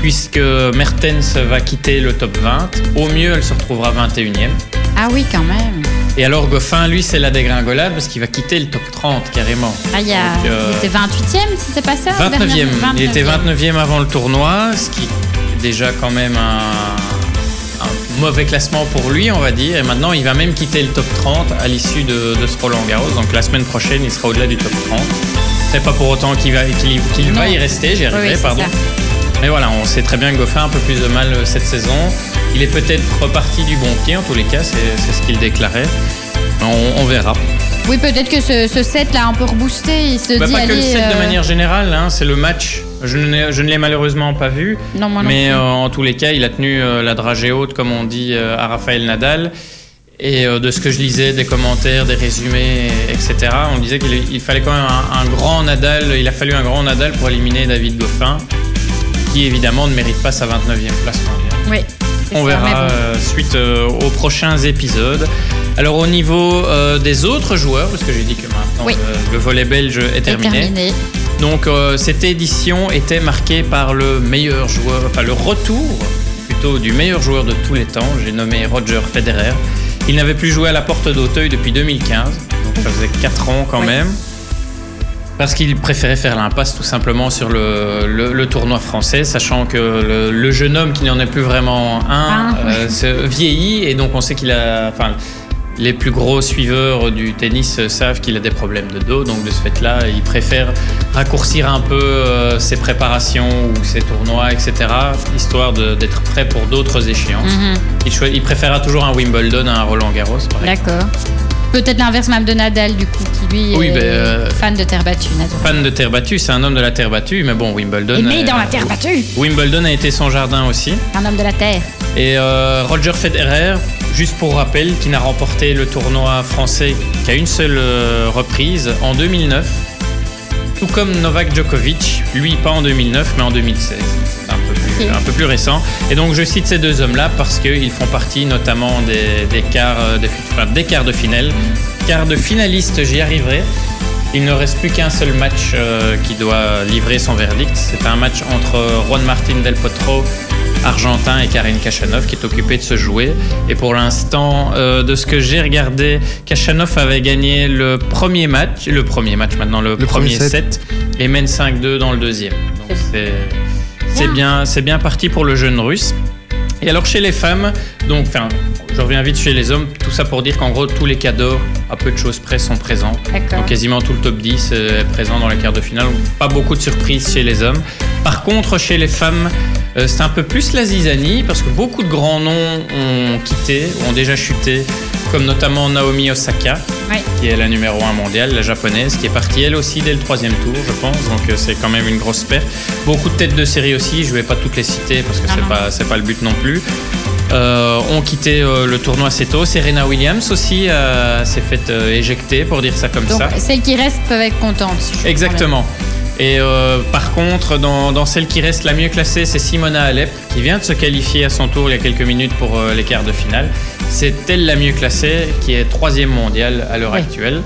puisque 0.00 0.38
Mertens 0.74 1.36
va 1.48 1.60
quitter 1.60 2.00
le 2.00 2.12
top 2.12 2.36
20. 2.38 2.70
Au 2.96 3.08
mieux, 3.08 3.32
elle 3.34 3.42
se 3.44 3.52
retrouvera 3.54 3.92
21e. 3.92 4.48
Ah 4.96 5.08
oui, 5.12 5.24
quand 5.30 5.42
même. 5.44 5.82
Et 6.18 6.24
alors 6.24 6.46
Goffin, 6.48 6.88
lui, 6.88 7.02
c'est 7.02 7.18
la 7.18 7.30
dégringolade 7.30 7.92
parce 7.92 8.08
qu'il 8.08 8.20
va 8.20 8.26
quitter 8.26 8.58
le 8.58 8.66
top 8.66 8.80
30 8.92 9.30
carrément. 9.32 9.74
Ah, 9.94 10.00
il, 10.00 10.08
y 10.08 10.12
a... 10.14 10.34
Donc, 10.36 10.46
euh, 10.46 10.72
il 10.72 10.76
était 10.86 10.96
28e, 10.96 11.38
c'était 11.58 11.82
pas 11.82 11.96
ça 11.96 12.12
29e. 12.12 12.38
dernière- 12.38 12.66
Il 12.96 13.02
était 13.02 13.22
29e. 13.22 13.74
29e 13.74 13.76
avant 13.76 13.98
le 13.98 14.06
tournoi, 14.06 14.70
ce 14.76 14.88
qui 14.90 15.02
est 15.02 15.60
déjà 15.62 15.90
quand 16.00 16.10
même 16.10 16.36
un, 16.36 17.84
un 17.84 18.20
mauvais 18.20 18.46
classement 18.46 18.86
pour 18.86 19.10
lui, 19.10 19.30
on 19.30 19.38
va 19.40 19.50
dire. 19.52 19.76
Et 19.76 19.82
maintenant, 19.82 20.12
il 20.12 20.24
va 20.24 20.32
même 20.32 20.54
quitter 20.54 20.82
le 20.82 20.88
top 20.88 21.04
30 21.16 21.52
à 21.60 21.68
l'issue 21.68 22.04
de, 22.04 22.34
de 22.40 22.46
ce 22.46 22.56
Roland 22.58 22.82
Garros. 22.88 23.10
Donc 23.10 23.30
la 23.34 23.42
semaine 23.42 23.64
prochaine, 23.64 24.02
il 24.02 24.10
sera 24.10 24.28
au-delà 24.28 24.46
du 24.46 24.56
top 24.56 24.72
30. 24.88 25.00
C'est 25.72 25.82
pas 25.82 25.92
pour 25.92 26.08
autant 26.08 26.34
qu'il 26.34 26.54
va, 26.54 26.64
qu'il, 26.64 27.00
qu'il 27.14 27.32
va 27.32 27.44
Non. 27.44 27.52
y 27.52 27.58
rester, 27.58 27.94
j'y 27.96 28.06
arriverai, 28.06 28.36
oui, 28.36 28.40
pardon. 28.42 28.62
ça. 28.62 28.68
Mais 29.46 29.50
voilà, 29.50 29.70
on 29.80 29.84
sait 29.84 30.02
très 30.02 30.16
bien 30.16 30.32
que 30.32 30.38
Goffin 30.38 30.62
a 30.62 30.64
un 30.64 30.68
peu 30.68 30.80
plus 30.80 31.00
de 31.00 31.06
mal 31.06 31.32
euh, 31.32 31.44
cette 31.44 31.62
saison. 31.64 31.94
Il 32.56 32.64
est 32.64 32.66
peut-être 32.66 33.04
reparti 33.22 33.62
du 33.64 33.76
bon 33.76 33.86
pied, 34.04 34.16
en 34.16 34.22
tous 34.22 34.34
les 34.34 34.42
cas, 34.42 34.64
c'est, 34.64 35.12
ce 35.12 35.22
qu'il 35.24 35.38
déclarait. 35.38 35.86
On, 36.62 37.00
on 37.02 37.04
verra. 37.04 37.32
Oui, 37.88 37.96
peut-être 37.98 38.28
que 38.28 38.40
ce, 38.40 38.66
ce 38.66 38.82
set 38.82 39.14
l'a 39.14 39.28
un 39.28 39.34
peu 39.34 39.44
reboosté. 39.44 40.08
Il 40.08 40.18
se 40.18 40.36
Bah, 40.36 40.46
dit, 40.46 40.52
pas 40.52 40.62
que 40.66 40.72
le 40.72 40.82
set 40.82 41.10
de 41.10 41.14
euh, 41.14 41.18
manière 41.20 41.44
générale, 41.44 41.94
hein, 41.94 42.10
c'est 42.10 42.24
le 42.24 42.34
match. 42.34 42.82
Je 43.04 43.18
ne, 43.18 43.62
l'ai- 43.62 43.78
malheureusement 43.78 44.34
pas 44.34 44.48
vu. 44.48 44.78
Non, 44.98 45.08
moi 45.08 45.22
non 45.22 45.28
mais 45.28 45.50
euh, 45.50 45.60
en 45.60 45.90
tous 45.90 46.02
les 46.02 46.16
cas, 46.16 46.32
il 46.32 46.42
a 46.42 46.48
tenu 46.48 46.82
euh, 46.82 47.04
la 47.04 47.14
dragée 47.14 47.52
haute, 47.52 47.72
comme 47.72 47.92
on 47.92 48.02
dit, 48.02 48.34
à 48.36 48.66
Raphaël 48.66 49.04
Nadal. 49.04 49.52
Et 50.18 50.44
de 50.46 50.70
ce 50.72 50.80
que 50.80 50.90
je 50.90 50.98
lisais, 50.98 51.34
des 51.34 51.44
commentaires, 51.44 52.04
des 52.04 52.14
résumés, 52.16 52.88
etc., 53.10 53.36
on 53.76 53.78
disait 53.78 54.00
qu'il 54.00 54.12
il 54.32 54.40
fallait 54.40 54.62
quand 54.62 54.72
même 54.72 54.86
un, 54.88 55.20
un 55.20 55.24
grand 55.26 55.62
Nadal. 55.62 56.16
Il 56.18 56.26
a 56.26 56.32
fallu 56.32 56.52
un 56.52 56.62
grand 56.62 56.82
Nadal 56.82 57.12
pour 57.12 57.28
éliminer 57.28 57.66
David 57.66 57.98
Goffin, 57.98 58.38
qui 59.36 59.44
évidemment 59.44 59.86
ne 59.86 59.92
mérite 59.94 60.16
pas 60.22 60.32
sa 60.32 60.46
29e 60.46 60.90
place 61.02 61.18
mondiale. 61.28 61.60
Oui. 61.70 61.78
On 62.32 62.42
verra 62.44 62.70
bon. 62.70 62.76
euh, 62.90 63.14
suite 63.20 63.54
euh, 63.54 63.86
aux 63.86 64.08
prochains 64.08 64.56
épisodes. 64.56 65.28
Alors 65.76 65.96
au 65.98 66.06
niveau 66.06 66.64
euh, 66.64 66.96
des 66.98 67.26
autres 67.26 67.54
joueurs, 67.56 67.86
parce 67.90 68.02
que 68.02 68.14
j'ai 68.14 68.22
dit 68.22 68.34
que 68.34 68.46
maintenant 68.46 68.86
Oui. 68.86 68.94
le, 69.28 69.32
le 69.34 69.38
volet 69.38 69.66
belge 69.66 69.98
est 69.98 70.22
terminé. 70.22 70.60
terminé. 70.62 70.92
Donc 71.42 71.68
cette 71.98 72.24
édition 72.24 72.90
était 72.90 73.20
marquée 73.20 73.62
par 73.62 73.92
le 73.92 74.20
meilleur 74.20 74.70
joueur, 74.70 75.02
enfin 75.04 75.20
le 75.20 75.34
retour 75.34 75.98
plutôt 76.48 76.78
du 76.78 76.92
meilleur 76.92 77.20
joueur 77.20 77.44
de 77.44 77.52
tous 77.68 77.74
les 77.74 77.84
temps. 77.84 78.08
J'ai 78.24 78.32
nommé 78.32 78.64
Roger 78.64 79.00
Federer. 79.12 79.52
Il 80.08 80.16
n'avait 80.16 80.32
plus 80.32 80.50
joué 80.50 80.70
à 80.70 80.72
la 80.72 80.80
porte 80.80 81.08
d'Auteuil 81.10 81.50
depuis 81.50 81.72
2015, 81.72 82.24
donc 82.64 82.76
ça 82.82 82.88
faisait 82.88 83.10
4 83.20 83.50
ans 83.50 83.66
quand 83.70 83.80
Oui. 83.80 83.86
même. 83.86 84.06
Parce 85.38 85.52
qu'il 85.54 85.76
préférait 85.76 86.16
faire 86.16 86.34
l'impasse 86.36 86.74
tout 86.74 86.82
simplement 86.82 87.28
sur 87.30 87.48
le, 87.50 88.06
le- 88.06 88.32
le 88.32 88.46
tournoi 88.46 88.78
français, 88.78 89.22
sachant 89.24 89.66
que 89.66 89.76
le, 89.76 90.30
le 90.30 90.50
jeune 90.50 90.76
homme 90.78 90.92
qui 90.92 91.04
n'en 91.04 91.18
est 91.20 91.26
plus 91.26 91.42
vraiment 91.42 92.00
un 92.08 92.54
Ah. 92.54 92.54
euh, 92.68 92.88
se 92.88 93.06
vieillit 93.26 93.84
et 93.84 93.94
donc 93.94 94.10
on 94.14 94.20
sait 94.22 94.34
qu'il 94.34 94.50
a, 94.50 94.88
enfin, 94.88 95.10
les 95.78 95.92
plus 95.92 96.10
gros 96.10 96.40
suiveurs 96.40 97.10
du 97.12 97.34
tennis 97.34 97.86
savent 97.88 98.20
qu'il 98.22 98.34
a 98.38 98.40
des 98.40 98.48
problèmes 98.50 98.90
de 98.90 98.98
dos, 98.98 99.24
donc 99.24 99.44
de 99.44 99.50
ce 99.50 99.60
fait-là, 99.60 99.98
il 100.08 100.22
préfère 100.22 100.72
raccourcir 101.12 101.68
un 101.70 101.80
peu 101.80 102.00
euh, 102.02 102.58
ses 102.58 102.76
préparations 102.76 103.46
ou 103.68 103.84
ses 103.84 104.00
tournois, 104.00 104.52
etc., 104.54 104.72
histoire 105.36 105.74
d'être 105.74 106.22
prêt 106.22 106.48
pour 106.48 106.62
d'autres 106.62 107.06
échéances. 107.10 107.52
Mhm. 107.58 107.74
il, 108.06 108.34
il 108.36 108.40
préférera 108.40 108.80
toujours 108.80 109.04
un 109.04 109.12
Wimbledon 109.12 109.66
à 109.66 109.80
un 109.80 109.82
Roland 109.82 110.12
Garros, 110.12 110.38
par 110.50 110.64
exemple. 110.64 110.88
D'accord. 110.88 111.08
Peut-être 111.76 111.98
l'inverse 111.98 112.28
même 112.28 112.46
de 112.46 112.54
Nadal, 112.54 112.96
du 112.96 113.04
coup, 113.04 113.22
qui 113.22 113.54
lui 113.54 113.76
Oui, 113.76 113.88
est 113.88 113.92
ben, 113.92 114.02
euh, 114.02 114.48
fan 114.48 114.74
de 114.74 114.82
terre 114.82 115.04
battue, 115.04 115.28
Nadal. 115.36 115.58
Fan 115.62 115.82
de 115.82 115.90
terre 115.90 116.10
battue, 116.10 116.38
c'est 116.38 116.52
un 116.52 116.64
homme 116.64 116.74
de 116.74 116.80
la 116.80 116.90
terre 116.90 117.10
battue, 117.10 117.42
mais 117.44 117.52
bon, 117.52 117.74
Wimbledon. 117.74 118.14
Euh, 118.14 118.44
dans 118.44 118.56
la 118.56 118.64
terre 118.64 118.86
battue. 118.86 119.22
Wimbledon 119.36 119.84
a 119.84 119.90
été 119.90 120.10
son 120.10 120.30
jardin 120.30 120.64
aussi. 120.64 120.94
Un 121.14 121.26
homme 121.26 121.36
de 121.36 121.42
la 121.42 121.52
terre. 121.52 121.82
Et 122.16 122.38
euh, 122.38 122.84
Roger 122.88 123.12
Federer, 123.12 123.74
juste 124.14 124.38
pour 124.38 124.54
rappel, 124.54 124.94
qui 125.00 125.10
n'a 125.10 125.18
remporté 125.18 125.74
le 125.74 125.84
tournoi 125.84 126.42
français 126.44 126.96
qu'à 127.26 127.34
une 127.34 127.46
seule 127.46 127.76
euh, 127.76 128.30
reprise 128.34 128.90
en 129.02 129.14
2009. 129.14 129.68
Tout 130.78 130.86
comme 130.86 131.12
Novak 131.20 131.54
Djokovic, 131.54 132.22
lui 132.34 132.56
pas 132.56 132.70
en 132.70 132.80
2009 132.80 133.34
mais 133.36 133.42
en 133.42 133.50
2016. 133.50 133.98
C'est 134.98 135.08
un 135.08 135.20
peu 135.22 135.32
plus, 135.32 135.44
récent. 135.44 135.82
Et 136.10 136.14
donc 136.14 136.34
je 136.34 136.42
cite 136.44 136.66
ces 136.66 136.78
deux 136.78 137.00
hommes-là 137.00 137.30
parce 137.36 137.58
qu'ils 137.58 137.90
font 137.90 138.06
partie 138.06 138.46
notamment 138.46 139.00
des, 139.02 139.46
des 139.50 139.62
quarts, 139.62 139.96
euh, 140.00 140.18
des, 140.18 140.28
enfin, 140.52 140.66
des 140.66 140.84
quarts 140.84 141.04
de 141.04 141.12
finale. 141.12 141.52
Quart 142.06 142.26
de 142.26 142.36
finaliste, 142.36 143.04
j'y 143.04 143.20
arriverai. 143.20 143.62
Il 144.34 144.44
ne 144.44 144.52
reste 144.52 144.78
plus 144.78 144.90
qu'un 144.90 145.10
seul 145.10 145.32
match 145.34 145.72
euh, 145.74 146.16
qui 146.26 146.34
doit 146.34 146.84
livrer 146.90 147.18
son 147.18 147.34
verdict. 147.34 147.70
C'est 147.74 148.06
un 148.06 148.16
match 148.16 148.42
entre 148.54 148.78
Juan 149.08 149.22
Martin 149.22 149.60
Del 149.62 149.74
Potro, 149.74 150.24
argentin, 150.84 151.40
et 151.40 151.46
Karen 151.46 151.78
Kachanov 151.78 152.26
qui 152.26 152.34
est 152.34 152.44
occupé 152.44 152.76
de 152.76 152.82
se 152.82 152.96
jouer. 152.96 153.32
Et 153.68 153.74
pour 153.74 153.94
l'instant, 153.94 154.72
euh, 154.74 155.02
de 155.02 155.14
ce 155.14 155.26
que 155.26 155.40
j'ai 155.40 155.60
regardé, 155.60 156.20
Kachanov 156.44 156.98
avait 156.98 157.20
gagné 157.20 157.68
le 157.68 157.98
premier 157.98 158.46
match, 158.46 158.86
le 158.86 159.04
premier 159.04 159.36
match 159.36 159.56
maintenant, 159.56 159.80
le, 159.80 159.90
Le 159.90 160.06
premier, 160.06 160.36
premier 160.36 160.48
set. 160.48 160.80
et 161.18 161.28
mène 161.28 161.46
5-2 161.46 161.98
dans 161.98 162.12
le 162.12 162.18
deuxième. 162.18 162.52
Donc 162.88 162.96
c'est 163.10 163.32
c'est 164.16 164.24
Bien. 164.28 164.32
bien, 164.32 164.64
c'est 164.64 164.80
bien 164.80 164.98
parti 164.98 165.28
pour 165.28 165.44
le 165.44 165.56
jeune 165.56 165.78
russe. 165.78 166.14
Et 166.80 166.88
alors 166.88 167.04
chez 167.04 167.20
les 167.20 167.32
femmes, 167.32 167.70
donc, 168.08 168.26
enfin, 168.26 168.48
je 168.94 169.00
reviens 169.02 169.22
vite 169.22 169.36
chez 169.36 169.52
les 169.52 169.70
hommes, 169.70 169.86
tout 170.02 170.10
ça 170.10 170.24
pour 170.24 170.42
dire 170.42 170.56
qu'en 170.56 170.70
gros 170.70 170.86
tous 170.86 171.04
les 171.04 171.16
cadors, 171.16 171.60
à 171.90 171.96
peu 171.96 172.10
de 172.10 172.16
choses 172.16 172.38
près, 172.38 172.58
sont 172.58 172.76
présents. 172.76 173.12
Donc 173.50 173.66
quasiment 173.66 174.00
tout 174.00 174.14
le 174.14 174.20
top 174.20 174.38
10 174.38 174.72
est 174.72 175.04
présent 175.12 175.38
dans 175.38 175.48
les 175.48 175.56
quarts 175.56 175.74
de 175.74 175.82
finale. 175.82 176.06
Pas 176.38 176.48
beaucoup 176.48 176.74
de 176.74 176.80
surprises 176.80 177.30
chez 177.30 177.42
les 177.42 177.62
hommes. 177.62 177.82
Par 178.24 178.42
contre, 178.42 178.78
chez 178.78 178.96
les 178.96 179.08
femmes, 179.08 179.50
euh, 179.98 180.06
c'est 180.06 180.22
un 180.22 180.30
peu 180.30 180.42
plus 180.44 180.72
la 180.72 180.86
zizanie 180.86 181.42
parce 181.42 181.60
que 181.60 181.68
beaucoup 181.68 182.02
de 182.02 182.08
grands 182.08 182.40
noms 182.40 182.52
ont 182.52 183.38
quitté, 183.44 183.88
ont 184.08 184.12
déjà 184.12 184.34
chuté, 184.34 184.82
comme 185.30 185.44
notamment 185.44 185.90
Naomi 185.90 186.30
Osaka, 186.30 186.78
Ouais. 187.10 187.22
qui 187.40 187.48
est 187.48 187.56
la 187.56 187.68
numéro 187.68 188.02
1 188.02 188.12
mondiale, 188.14 188.54
la 188.54 188.62
japonaise, 188.62 189.16
qui 189.16 189.26
est 189.26 189.30
partie 189.30 189.62
elle 189.62 189.76
aussi 189.76 190.00
dès 190.00 190.12
le 190.12 190.18
troisième 190.18 190.52
tour, 190.54 190.74
je 190.86 190.92
pense. 190.92 191.28
Donc 191.28 191.48
euh, 191.48 191.54
c'est 191.56 191.74
quand 191.74 191.88
même 191.88 192.08
une 192.08 192.18
grosse 192.18 192.44
perte. 192.44 192.66
Beaucoup 193.04 193.28
de 193.28 193.34
têtes 193.34 193.54
de 193.54 193.64
série 193.64 193.94
aussi, 193.94 194.24
je 194.24 194.34
vais 194.34 194.42
pas 194.42 194.56
toutes 194.56 194.76
les 194.76 194.82
citer 194.82 195.22
parce 195.22 195.40
que 195.40 195.48
c'est 195.48 195.60
non. 195.60 195.68
pas, 195.68 195.90
pas 196.08 196.16
le 196.16 196.22
but 196.22 196.42
non 196.42 196.52
plus. 196.62 196.82
Euh, 197.52 198.00
ont 198.10 198.22
quitté 198.22 198.60
euh, 198.60 198.86
le 198.86 198.98
tournoi 198.98 199.28
assez 199.28 199.46
tôt. 199.46 199.64
Serena 199.64 200.06
Williams 200.06 200.50
aussi 200.50 200.88
euh, 200.88 201.44
s'est 201.44 201.60
faite 201.60 201.90
éjecter, 201.90 202.64
pour 202.64 202.82
dire 202.82 202.96
ça 202.96 203.08
comme 203.08 203.24
Donc, 203.24 203.38
ça. 203.38 203.48
celles 203.58 203.82
qui 203.82 203.94
restent 203.94 204.20
peuvent 204.28 204.40
être 204.40 204.58
contentes. 204.58 205.00
si 205.00 205.26
Exactement. 205.26 205.86
Et 206.38 206.58
euh, 206.60 206.98
par 207.12 207.32
contre, 207.32 207.78
dans, 207.78 208.12
dans 208.12 208.26
celle 208.26 208.46
qui 208.46 208.60
reste 208.60 208.84
la 208.84 208.92
mieux 208.92 209.08
classée, 209.08 209.46
c'est 209.46 209.58
Simona 209.58 210.02
Alep, 210.02 210.28
qui 210.52 210.60
vient 210.60 210.76
de 210.78 210.84
se 210.84 210.92
qualifier 210.92 211.46
à 211.46 211.48
son 211.48 211.66
tour 211.68 211.88
il 211.88 211.92
y 211.92 211.98
a 211.98 212.02
quelques 212.02 212.20
minutes 212.22 212.52
pour 212.54 212.78
euh, 212.78 212.92
les 212.94 213.04
quarts 213.04 213.24
de 213.24 213.32
finale. 213.32 213.68
C'est 214.10 214.34
elle 214.50 214.66
la 214.66 214.76
mieux 214.76 214.92
classée, 214.92 215.48
qui 215.62 215.72
est 215.72 215.84
troisième 215.88 216.28
mondiale 216.28 216.86
à 216.90 216.98
l'heure 216.98 217.14
actuelle. 217.14 217.62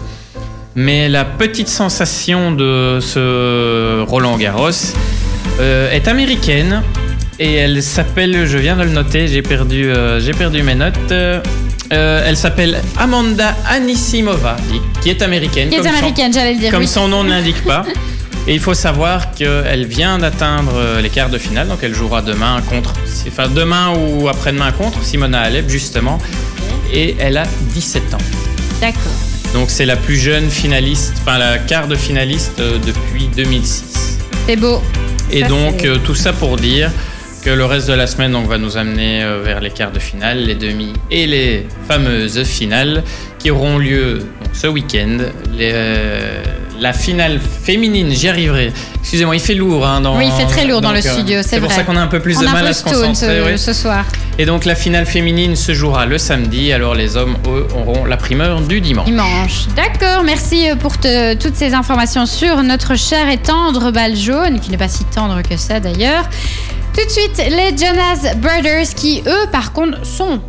Mais 0.76 1.08
la 1.08 1.24
petite 1.24 1.68
sensation 1.68 2.52
de 2.52 3.00
ce 3.00 4.02
Roland 4.02 4.36
Garros 4.38 4.70
euh, 5.58 5.90
est 5.90 6.06
américaine 6.06 6.82
et 7.40 7.54
elle 7.54 7.82
s'appelle, 7.82 8.46
je 8.46 8.56
viens 8.56 8.76
de 8.76 8.84
le 8.84 8.90
noter, 8.90 9.26
j'ai 9.26 9.42
perdu, 9.42 9.90
j'ai 10.20 10.32
perdu 10.32 10.62
mes 10.62 10.76
notes. 10.76 10.94
Euh, 11.12 12.22
elle 12.24 12.36
s'appelle 12.36 12.80
Amanda 12.98 13.56
Anisimova, 13.68 14.56
qui- 15.02 15.10
est 15.10 15.22
américaine. 15.22 15.70
Qui 15.70 15.74
est 15.74 15.78
comme 15.78 15.88
son- 15.88 15.92
américaine, 15.96 16.32
j'allais 16.32 16.52
le 16.54 16.60
dire. 16.60 16.70
comme 16.70 16.82
oui. 16.82 16.86
son 16.88 17.08
nom 17.08 17.24
ne 17.24 17.30
l'indique 17.30 17.64
pas. 17.64 17.84
Et 18.46 18.54
il 18.54 18.60
faut 18.60 18.74
savoir 18.74 19.32
qu'elle 19.32 19.86
vient 19.86 20.18
d'atteindre 20.18 20.72
euh, 20.74 21.00
les 21.00 21.10
quarts 21.10 21.28
de 21.28 21.38
finale, 21.38 21.68
donc 21.68 21.80
elle 21.82 21.94
jouera 21.94 22.22
demain 22.22 22.60
contre, 22.68 22.94
enfin 23.28 23.48
demain 23.48 23.92
ou 23.94 24.28
après-demain 24.28 24.72
contre 24.72 25.02
Simona 25.02 25.40
Alep 25.40 25.68
justement, 25.68 26.18
et 26.92 27.16
elle 27.18 27.36
a 27.36 27.44
17 27.74 28.14
ans. 28.14 28.18
D'accord. 28.80 29.12
Donc 29.52 29.70
c'est 29.70 29.86
la 29.86 29.96
plus 29.96 30.16
jeune 30.16 30.48
finaliste, 30.48 31.14
enfin 31.20 31.38
la 31.38 31.58
quart 31.58 31.86
de 31.88 31.96
finaliste 31.96 32.60
euh, 32.60 32.78
depuis 32.78 33.28
2006. 33.36 34.18
C'est 34.46 34.56
beau. 34.56 34.82
Et 35.30 35.40
Ça, 35.40 35.48
donc 35.48 35.84
euh, 35.84 35.98
tout 36.04 36.14
ça 36.14 36.32
pour 36.32 36.56
dire 36.56 36.90
que 37.42 37.50
le 37.50 37.64
reste 37.64 37.88
de 37.88 37.94
la 37.94 38.06
semaine 38.06 38.32
donc, 38.32 38.46
va 38.46 38.58
nous 38.58 38.76
amener 38.76 39.22
euh, 39.22 39.40
vers 39.42 39.60
les 39.60 39.70
quarts 39.70 39.92
de 39.92 39.98
finale, 39.98 40.44
les 40.44 40.54
demi 40.54 40.92
et 41.10 41.26
les 41.26 41.66
fameuses 41.88 42.42
finales 42.42 43.02
qui 43.38 43.50
auront 43.50 43.78
lieu 43.78 44.18
donc, 44.18 44.54
ce 44.54 44.66
week-end. 44.66 45.18
Les, 45.56 45.70
euh, 45.72 46.42
la 46.80 46.92
finale 46.92 47.40
féminine, 47.62 48.10
j'y 48.10 48.28
arriverai. 48.28 48.72
Excusez-moi, 49.00 49.36
il 49.36 49.40
fait 49.40 49.54
lourd. 49.54 49.86
hein, 49.86 50.00
dans, 50.00 50.16
Oui, 50.16 50.24
il 50.26 50.32
fait 50.32 50.46
très 50.50 50.64
lourd 50.66 50.80
dans 50.80 50.92
le 50.92 50.98
euh, 50.98 51.02
studio, 51.12 51.38
c'est 51.42 51.48
C'est 51.50 51.60
pour 51.60 51.70
ça 51.72 51.82
qu'on 51.82 51.96
a 51.96 52.00
un 52.00 52.06
peu 52.06 52.20
plus 52.20 52.36
On 52.38 52.40
de 52.40 52.46
mal 52.46 52.66
à 52.66 52.72
se 52.72 52.82
concentrer. 52.84 53.14
ce, 53.14 53.50
oui. 53.52 53.58
ce 53.58 53.72
soir. 53.72 54.04
Et 54.38 54.46
donc 54.46 54.64
la 54.64 54.74
finale 54.74 55.04
féminine 55.06 55.56
se 55.56 55.72
jouera 55.74 56.06
le 56.06 56.16
samedi, 56.18 56.72
alors 56.72 56.94
les 56.94 57.16
hommes, 57.16 57.36
eux, 57.46 57.66
auront 57.76 58.04
la 58.06 58.16
primeur 58.16 58.60
du 58.62 58.80
dimanche. 58.80 59.06
Dimanche. 59.06 59.66
D'accord, 59.76 60.22
merci 60.24 60.70
euh, 60.70 60.76
pour 60.76 60.96
te- 60.98 61.34
toutes 61.34 61.56
ces 61.56 61.74
informations 61.74 62.24
sur 62.26 62.62
notre 62.62 62.96
cher 62.96 63.28
et 63.28 63.36
tendre 63.38 63.90
balle 63.90 64.16
jaune, 64.16 64.58
qui 64.60 64.70
n'est 64.70 64.78
pas 64.78 64.88
si 64.88 65.04
tendre 65.04 65.42
que 65.42 65.56
ça 65.56 65.80
d'ailleurs. 65.80 66.24
Tout 66.96 67.04
de 67.04 67.10
suite, 67.10 67.36
les 67.50 67.76
Jonas 67.76 68.34
Brothers, 68.36 68.94
qui 68.96 69.22
eux, 69.26 69.46
par 69.52 69.72
contre, 69.72 70.04
sont. 70.04 70.40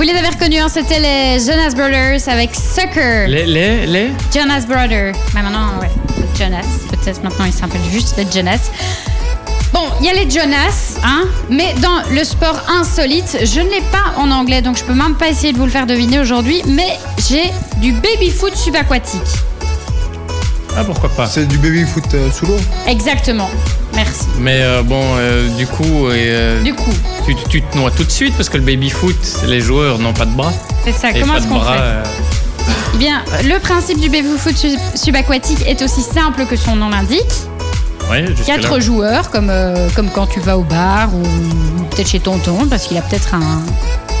Vous 0.00 0.06
les 0.06 0.14
avez 0.14 0.28
reconnus, 0.28 0.62
hein, 0.62 0.68
c'était 0.70 0.98
les 0.98 1.44
Jonas 1.44 1.74
Brothers 1.74 2.26
avec 2.26 2.54
Sucker. 2.54 3.26
Les, 3.28 3.44
les, 3.44 3.86
les? 3.86 4.10
Jonas 4.34 4.64
Brothers. 4.66 5.12
Mais 5.34 5.42
maintenant, 5.42 5.78
ouais, 5.78 5.90
Jonas. 6.38 6.64
Peut-être 6.88 7.22
maintenant, 7.22 7.44
ils 7.44 7.52
s'appellent 7.52 7.82
juste 7.92 8.16
les 8.16 8.24
Jonas. 8.32 8.70
Bon, 9.74 9.82
il 10.00 10.06
y 10.06 10.08
a 10.08 10.14
les 10.14 10.30
Jonas, 10.30 10.96
hein, 11.04 11.24
mais 11.50 11.74
dans 11.82 12.00
le 12.10 12.24
sport 12.24 12.62
insolite, 12.70 13.40
je 13.44 13.60
ne 13.60 13.68
l'ai 13.68 13.82
pas 13.92 14.14
en 14.16 14.30
anglais, 14.30 14.62
donc 14.62 14.78
je 14.78 14.84
peux 14.84 14.94
même 14.94 15.16
pas 15.16 15.28
essayer 15.28 15.52
de 15.52 15.58
vous 15.58 15.66
le 15.66 15.70
faire 15.70 15.84
deviner 15.84 16.18
aujourd'hui, 16.18 16.62
mais 16.66 16.98
j'ai 17.28 17.50
du 17.76 17.92
baby-foot 17.92 18.56
subaquatique. 18.56 19.20
Ah, 20.76 20.84
pourquoi 20.84 21.08
pas. 21.10 21.26
C'est 21.26 21.46
du 21.46 21.58
baby 21.58 21.84
foot 21.84 22.04
euh, 22.14 22.30
sous 22.30 22.46
l'eau. 22.46 22.56
Exactement. 22.86 23.50
Merci. 23.94 24.26
Mais 24.38 24.60
euh, 24.62 24.82
bon, 24.82 25.02
euh, 25.18 25.48
du 25.56 25.66
coup, 25.66 26.06
euh, 26.08 26.62
Du 26.62 26.74
coup, 26.74 26.92
tu, 27.26 27.34
tu 27.48 27.62
te 27.62 27.76
noies 27.76 27.90
tout 27.90 28.04
de 28.04 28.10
suite 28.10 28.34
parce 28.36 28.48
que 28.48 28.56
le 28.56 28.62
baby-foot, 28.62 29.16
les 29.46 29.60
joueurs 29.60 29.98
n'ont 29.98 30.12
pas 30.12 30.24
de 30.26 30.30
bras. 30.30 30.52
c'est 30.84 30.92
ça. 30.92 31.10
Et 31.10 31.20
Comment 31.20 31.32
pas 31.34 31.38
est-ce 31.38 31.46
de 31.48 31.52
qu'on 31.52 31.58
bras, 31.58 31.72
fait? 31.74 31.80
Euh, 31.82 32.02
Eh 32.94 32.98
bien, 32.98 33.22
le 33.44 33.58
principe 33.58 34.00
du 34.00 34.08
baby-foot 34.08 34.56
sub- 34.56 34.78
subaquatique 34.94 35.66
est 35.66 35.82
aussi 35.82 36.02
simple 36.02 36.46
que 36.46 36.56
son 36.56 36.76
nom 36.76 36.88
l'indique. 36.88 37.20
ouais. 38.10 38.24
Quatre 38.46 38.80
joueurs, 38.80 39.30
comme, 39.30 39.50
euh, 39.50 39.88
comme 39.96 40.08
quand 40.08 40.26
tu 40.28 40.40
vas 40.40 40.56
au 40.56 40.62
bar 40.62 41.08
ou 41.12 41.22
peut-être 41.90 42.08
chez 42.08 42.20
tonton, 42.20 42.66
parce 42.70 42.86
qu'il 42.86 42.96
a 42.96 43.02
peut-être 43.02 43.34
un, 43.34 43.62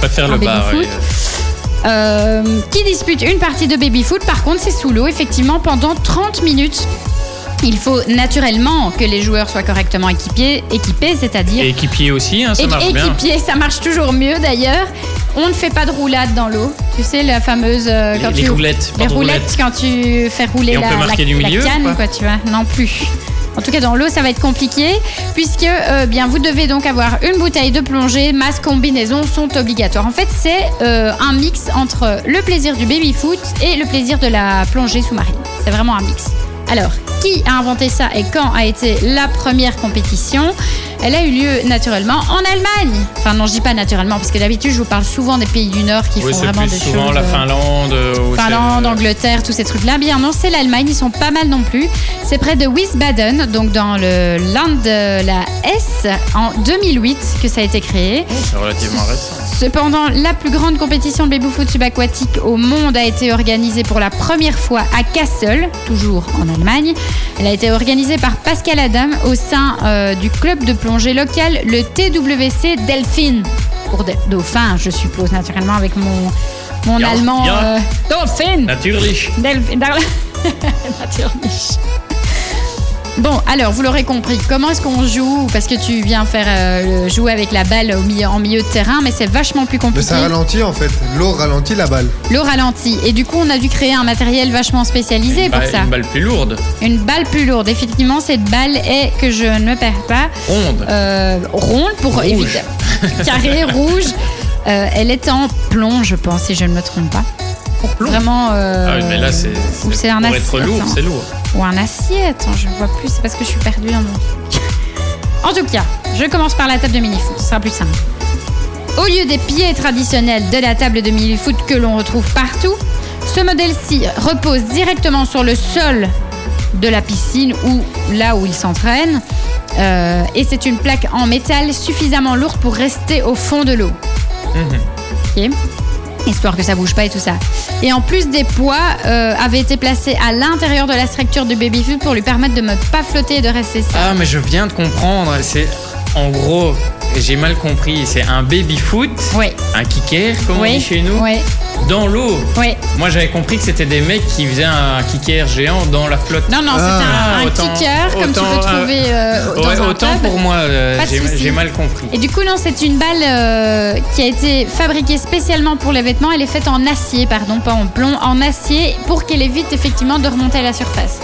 Pas 0.00 0.08
faire 0.08 0.24
un 0.26 0.36
le 0.36 0.38
bar. 0.44 0.64
baby-foot. 0.72 0.88
Euh, 1.86 2.42
qui 2.70 2.84
dispute 2.84 3.22
une 3.22 3.38
partie 3.38 3.66
de 3.68 3.76
baby-foot. 3.76 4.24
Par 4.24 4.42
contre, 4.44 4.60
c'est 4.60 4.70
sous 4.70 4.90
l'eau, 4.90 5.06
effectivement, 5.06 5.60
pendant 5.60 5.94
30 5.94 6.42
minutes. 6.42 6.86
Il 7.62 7.76
faut 7.76 8.00
naturellement 8.08 8.90
que 8.90 9.04
les 9.04 9.20
joueurs 9.20 9.50
soient 9.50 9.62
correctement 9.62 10.08
équipés, 10.08 10.64
équipés 10.72 11.14
c'est-à-dire 11.14 11.62
Et 11.62 11.68
équipier 11.68 12.10
aussi, 12.10 12.42
hein, 12.42 12.54
ça 12.54 12.62
Et- 12.62 12.66
marche 12.66 12.90
bien. 12.90 13.04
équipiers, 13.06 13.38
ça 13.38 13.54
marche 13.54 13.80
toujours 13.80 14.14
mieux 14.14 14.38
d'ailleurs. 14.38 14.86
On 15.36 15.46
ne 15.46 15.52
fait 15.52 15.68
pas 15.68 15.84
de 15.84 15.90
roulade 15.90 16.32
dans 16.34 16.48
l'eau. 16.48 16.72
Tu 16.96 17.02
sais, 17.02 17.22
la 17.22 17.38
fameuse. 17.42 17.86
euh, 17.86 18.14
Les, 18.14 18.20
quand 18.20 18.30
les 18.30 18.42
tu, 18.44 18.50
roulettes, 18.50 18.92
pas 18.96 19.04
les 19.04 19.08
roulettes, 19.14 19.36
roulettes. 19.42 19.56
quand 19.58 19.70
tu 19.78 20.30
fais 20.30 20.46
rouler 20.46 20.72
Et 20.72 20.78
on 20.78 20.80
la, 20.80 20.88
peut 20.88 20.96
marquer 20.96 21.24
la- 21.26 21.34
du 21.34 21.38
la 21.38 21.48
milieu 21.48 21.60
ou 21.60 21.64
canne, 21.64 21.94
quoi, 21.94 22.08
tu 22.08 22.24
vois. 22.24 22.38
Non 22.50 22.64
plus. 22.64 23.02
En 23.60 23.62
tout 23.62 23.72
cas, 23.72 23.80
dans 23.80 23.94
l'eau, 23.94 24.08
ça 24.08 24.22
va 24.22 24.30
être 24.30 24.40
compliqué, 24.40 24.88
puisque 25.34 25.64
euh, 25.64 26.06
bien, 26.06 26.26
vous 26.26 26.38
devez 26.38 26.66
donc 26.66 26.86
avoir 26.86 27.18
une 27.22 27.38
bouteille 27.38 27.70
de 27.70 27.82
plongée, 27.82 28.32
masque, 28.32 28.62
combinaison 28.62 29.22
sont 29.22 29.54
obligatoires. 29.54 30.06
En 30.06 30.12
fait, 30.12 30.28
c'est 30.30 30.62
euh, 30.80 31.12
un 31.20 31.34
mix 31.34 31.68
entre 31.74 32.22
le 32.24 32.40
plaisir 32.40 32.74
du 32.74 32.86
baby-foot 32.86 33.38
et 33.62 33.76
le 33.76 33.84
plaisir 33.84 34.18
de 34.18 34.28
la 34.28 34.64
plongée 34.72 35.02
sous-marine. 35.02 35.34
C'est 35.62 35.70
vraiment 35.72 35.94
un 35.94 36.00
mix. 36.00 36.39
Alors, 36.70 36.90
qui 37.22 37.42
a 37.46 37.58
inventé 37.58 37.88
ça 37.88 38.08
et 38.14 38.24
quand 38.32 38.52
a 38.54 38.64
été 38.64 38.96
la 39.02 39.28
première 39.28 39.76
compétition? 39.76 40.54
Elle 41.02 41.14
a 41.14 41.22
eu 41.24 41.30
lieu 41.30 41.66
naturellement 41.66 42.18
en 42.30 42.36
Allemagne. 42.52 43.00
Enfin, 43.16 43.32
non, 43.32 43.46
je 43.46 43.52
dis 43.52 43.60
pas 43.62 43.72
naturellement, 43.72 44.16
parce 44.18 44.30
que 44.30 44.38
d'habitude, 44.38 44.70
je 44.72 44.78
vous 44.78 44.84
parle 44.84 45.02
souvent 45.04 45.38
des 45.38 45.46
pays 45.46 45.68
du 45.68 45.82
Nord 45.82 46.06
qui 46.10 46.22
Oui, 46.22 46.32
font 46.32 46.38
vraiment 46.40 46.60
plus 46.62 46.70
des 46.72 46.76
souvent 46.78 47.06
choses. 47.06 47.14
la 47.14 47.20
euh, 47.22 47.32
Finlande. 47.32 47.92
euh, 47.94 48.34
Finlande, 48.36 48.84
Angleterre, 48.86 49.42
tous 49.42 49.52
ces 49.52 49.64
trucs-là. 49.64 49.96
Bien 49.96 50.18
non, 50.18 50.30
c'est 50.38 50.50
l'Allemagne, 50.50 50.84
ils 50.88 50.94
sont 50.94 51.10
pas 51.10 51.30
mal 51.30 51.48
non 51.48 51.62
plus. 51.62 51.88
C'est 52.22 52.36
près 52.36 52.54
de 52.54 52.66
Wiesbaden, 52.66 53.46
donc 53.46 53.72
dans 53.72 53.96
le 53.96 54.36
land 54.52 54.76
de 54.84 55.24
la 55.24 55.40
Hesse, 55.64 56.06
en 56.34 56.50
2008 56.64 57.16
que 57.42 57.48
ça 57.48 57.62
a 57.62 57.64
été 57.64 57.80
créé. 57.80 58.26
C'est 58.50 58.56
relativement 58.58 59.02
récent. 59.04 59.36
Cependant, 59.64 60.08
la 60.08 60.32
plus 60.32 60.50
grande 60.50 60.78
compétition 60.78 61.26
de 61.26 61.32
baby-foot 61.32 61.68
subaquatique 61.68 62.38
au 62.42 62.56
monde 62.56 62.96
a 62.96 63.04
été 63.04 63.30
organisée 63.30 63.82
pour 63.82 64.00
la 64.00 64.08
première 64.08 64.58
fois 64.58 64.80
à 64.98 65.02
Kassel, 65.02 65.68
toujours 65.86 66.24
en 66.40 66.48
Allemagne. 66.48 66.94
Elle 67.38 67.46
a 67.46 67.52
été 67.52 67.70
organisée 67.70 68.16
par 68.16 68.36
Pascal 68.36 68.78
Adam 68.78 69.10
au 69.26 69.34
sein 69.34 69.76
euh, 69.82 70.14
du 70.14 70.30
club 70.30 70.64
de 70.64 70.72
plongée 70.72 71.12
local, 71.12 71.60
le 71.66 71.82
TWC 71.82 72.86
Delphine. 72.86 73.42
Pour 73.90 74.04
des 74.04 74.16
dauphins, 74.30 74.78
je 74.78 74.88
suppose, 74.88 75.30
naturellement, 75.30 75.74
avec 75.74 75.94
mon, 75.94 76.32
mon 76.86 76.98
Ja, 76.98 77.10
allemand. 77.10 77.44
ja. 77.44 77.62
euh, 77.62 77.78
Dolphin 78.08 78.62
Natürlich. 78.64 79.28
Bon, 83.20 83.38
alors, 83.46 83.70
vous 83.72 83.82
l'aurez 83.82 84.04
compris, 84.04 84.38
comment 84.48 84.70
est-ce 84.70 84.80
qu'on 84.80 85.06
joue? 85.06 85.46
Parce 85.52 85.66
que 85.66 85.74
tu 85.74 86.00
viens 86.02 86.24
faire 86.24 86.46
euh, 86.48 87.04
le- 87.04 87.08
jouer 87.10 87.32
avec 87.32 87.52
la 87.52 87.64
balle 87.64 87.94
au 87.94 88.00
milieu, 88.00 88.26
en 88.26 88.38
milieu 88.38 88.62
de 88.62 88.66
terrain, 88.66 89.00
mais 89.02 89.10
c'est 89.10 89.26
vachement 89.28 89.66
plus 89.66 89.76
Mais 89.76 89.80
compliqué. 89.82 90.06
ça 90.08 90.20
ralentit 90.20 90.62
en 90.62 90.72
fait. 90.72 90.90
L'eau 91.18 91.32
ralentit 91.32 91.74
la 91.74 91.86
balle. 91.86 92.06
L'eau 92.30 92.42
ralentit. 92.42 92.96
Et 93.04 93.12
du 93.12 93.26
coup, 93.26 93.36
on 93.38 93.50
a 93.50 93.58
dû 93.58 93.68
créer 93.68 93.92
un 93.92 94.04
matériel 94.04 94.50
vachement 94.50 94.84
spécialisé 94.84 95.44
Une 95.44 95.50
pour 95.50 95.60
balle- 95.60 95.70
ça. 95.70 95.78
Une 95.82 95.90
balle 95.90 96.04
plus 96.06 96.20
lourde. 96.22 96.56
Une 96.80 96.96
balle 96.98 97.24
plus 97.24 97.44
lourde. 97.44 97.68
Effectivement, 97.68 98.20
cette 98.20 98.44
balle 98.44 98.76
est, 98.76 99.12
que 99.20 99.30
je 99.30 99.44
ne 99.44 99.70
me 99.70 99.76
perds 99.76 100.02
pas, 100.08 100.28
Ronde. 100.48 100.86
euh, 100.88 101.38
ronde 101.52 101.92
pour 102.00 102.14
Rouge. 102.14 102.24
éviter. 102.24 102.60
Carré, 103.26 103.64
rouge. 103.64 104.04
Euh, 104.66 104.86
elle 104.94 105.10
est 105.10 105.28
en 105.28 105.48
plomb, 105.68 106.02
je 106.02 106.16
pense, 106.16 106.44
si 106.44 106.54
je 106.54 106.64
ne 106.64 106.72
me 106.72 106.80
trompe 106.80 107.10
pas. 107.10 107.24
Pour 107.80 107.90
vraiment. 108.06 108.50
euh, 108.52 108.88
ah 108.90 108.96
oui, 108.98 109.04
mais 109.08 109.18
là, 109.18 109.30
c'est. 109.32 109.52
ou 109.84 109.92
c'est 109.92 110.08
un 110.10 110.20
Pour 110.22 110.34
être 110.36 110.58
lourd, 110.60 110.82
c'est 110.94 111.02
lourd. 111.02 111.24
Ou 111.54 111.64
un 111.64 111.76
acier, 111.76 112.26
attends, 112.26 112.52
je 112.52 112.68
ne 112.68 112.74
vois 112.74 112.88
plus, 112.98 113.08
c'est 113.08 113.22
parce 113.22 113.34
que 113.34 113.44
je 113.44 113.50
suis 113.50 113.60
perdue 113.60 113.88
dans 113.88 114.02
mon 114.02 114.12
truc. 114.12 114.62
En 115.42 115.52
tout 115.52 115.64
cas, 115.66 115.84
je 116.16 116.24
commence 116.26 116.54
par 116.54 116.68
la 116.68 116.78
table 116.78 116.94
de 116.94 117.00
mini-foot, 117.00 117.38
ce 117.38 117.44
sera 117.44 117.60
plus 117.60 117.70
simple. 117.70 117.98
Au 118.98 119.06
lieu 119.06 119.24
des 119.26 119.38
pieds 119.38 119.72
traditionnels 119.74 120.48
de 120.50 120.58
la 120.58 120.74
table 120.74 121.02
de 121.02 121.10
mini-foot 121.10 121.56
que 121.66 121.74
l'on 121.74 121.96
retrouve 121.96 122.24
partout, 122.34 122.74
ce 123.34 123.40
modèle-ci 123.40 124.02
repose 124.18 124.62
directement 124.64 125.24
sur 125.24 125.42
le 125.42 125.54
sol 125.54 126.08
de 126.74 126.88
la 126.88 127.02
piscine 127.02 127.54
ou 127.64 127.82
là 128.12 128.36
où 128.36 128.46
il 128.46 128.54
s'entraîne. 128.54 129.20
Euh, 129.78 130.24
et 130.34 130.44
c'est 130.44 130.66
une 130.66 130.76
plaque 130.78 131.06
en 131.12 131.26
métal 131.26 131.72
suffisamment 131.72 132.34
lourde 132.34 132.58
pour 132.58 132.74
rester 132.74 133.22
au 133.22 133.34
fond 133.34 133.64
de 133.64 133.72
l'eau. 133.72 133.90
Ok 135.36 135.50
histoire 136.26 136.56
que 136.56 136.62
ça 136.62 136.74
bouge 136.74 136.94
pas 136.94 137.04
et 137.04 137.10
tout 137.10 137.18
ça. 137.18 137.34
Et 137.82 137.92
en 137.92 138.00
plus 138.00 138.28
des 138.28 138.44
poids 138.44 138.76
euh, 139.06 139.34
avaient 139.38 139.60
été 139.60 139.76
placés 139.76 140.16
à 140.26 140.32
l'intérieur 140.32 140.86
de 140.86 140.92
la 140.92 141.06
structure 141.06 141.44
du 141.44 141.56
baby-foot 141.56 142.00
pour 142.00 142.14
lui 142.14 142.22
permettre 142.22 142.54
de 142.54 142.60
ne 142.60 142.74
pas 142.90 143.02
flotter 143.02 143.36
et 143.36 143.42
de 143.42 143.48
rester 143.48 143.82
stable. 143.82 143.98
Ah, 144.10 144.14
mais 144.16 144.24
je 144.26 144.38
viens 144.38 144.66
de 144.66 144.72
comprendre. 144.72 145.32
C'est. 145.42 145.68
En 146.16 146.28
gros, 146.30 146.74
j'ai 147.16 147.36
mal 147.36 147.54
compris. 147.54 148.00
C'est 148.04 148.22
un 148.26 148.42
baby-foot, 148.42 149.10
Oui, 149.36 149.46
un 149.74 149.84
kicker, 149.84 150.34
comme 150.46 150.58
on 150.60 150.64
dit 150.64 150.80
chez 150.80 151.02
nous, 151.02 151.18
oui, 151.22 151.36
dans 151.88 152.06
l'eau. 152.08 152.36
oui. 152.56 152.74
Moi, 152.98 153.10
j'avais 153.10 153.28
compris 153.28 153.58
que 153.58 153.62
c'était 153.62 153.86
des 153.86 154.00
mecs 154.00 154.26
qui 154.26 154.44
faisaient 154.46 154.64
un 154.64 155.02
kicker 155.04 155.46
géant 155.46 155.86
dans 155.86 156.08
la 156.08 156.18
flotte. 156.18 156.48
Non, 156.50 156.62
non, 156.62 156.72
Ah. 156.76 156.78
c'est 156.78 157.04
un, 157.04 157.42
un 157.42 157.46
Autant- 157.46 157.74
kicker 157.74 158.12
comme 158.12 158.32
tu 158.32 158.40
peux 158.40 158.60
trouver 158.60 159.02
euh, 159.06 159.54
dans 159.54 159.68
Ouais, 159.68 159.76
un 159.76 159.88
autant 159.88 160.18
pour 160.22 160.38
moi, 160.38 160.56
euh, 160.56 160.98
j'ai 161.36 161.50
mal 161.52 161.70
compris. 161.72 162.06
Et 162.12 162.18
du 162.18 162.28
coup, 162.28 162.42
non, 162.42 162.56
c'est 162.56 162.82
une 162.82 162.98
balle 162.98 163.22
euh, 163.22 163.94
qui 164.14 164.22
a 164.22 164.26
été 164.26 164.66
fabriquée 164.66 165.16
spécialement 165.18 165.76
pour 165.76 165.92
les 165.92 166.02
vêtements. 166.02 166.32
Elle 166.32 166.42
est 166.42 166.46
faite 166.46 166.66
en 166.66 166.84
acier, 166.86 167.26
pardon, 167.26 167.60
pas 167.60 167.72
en 167.74 167.86
plomb, 167.86 168.16
en 168.20 168.40
acier 168.40 168.96
pour 169.06 169.26
qu'elle 169.26 169.42
évite 169.42 169.72
effectivement 169.72 170.18
de 170.18 170.26
remonter 170.28 170.58
à 170.58 170.62
la 170.62 170.72
surface. 170.72 171.20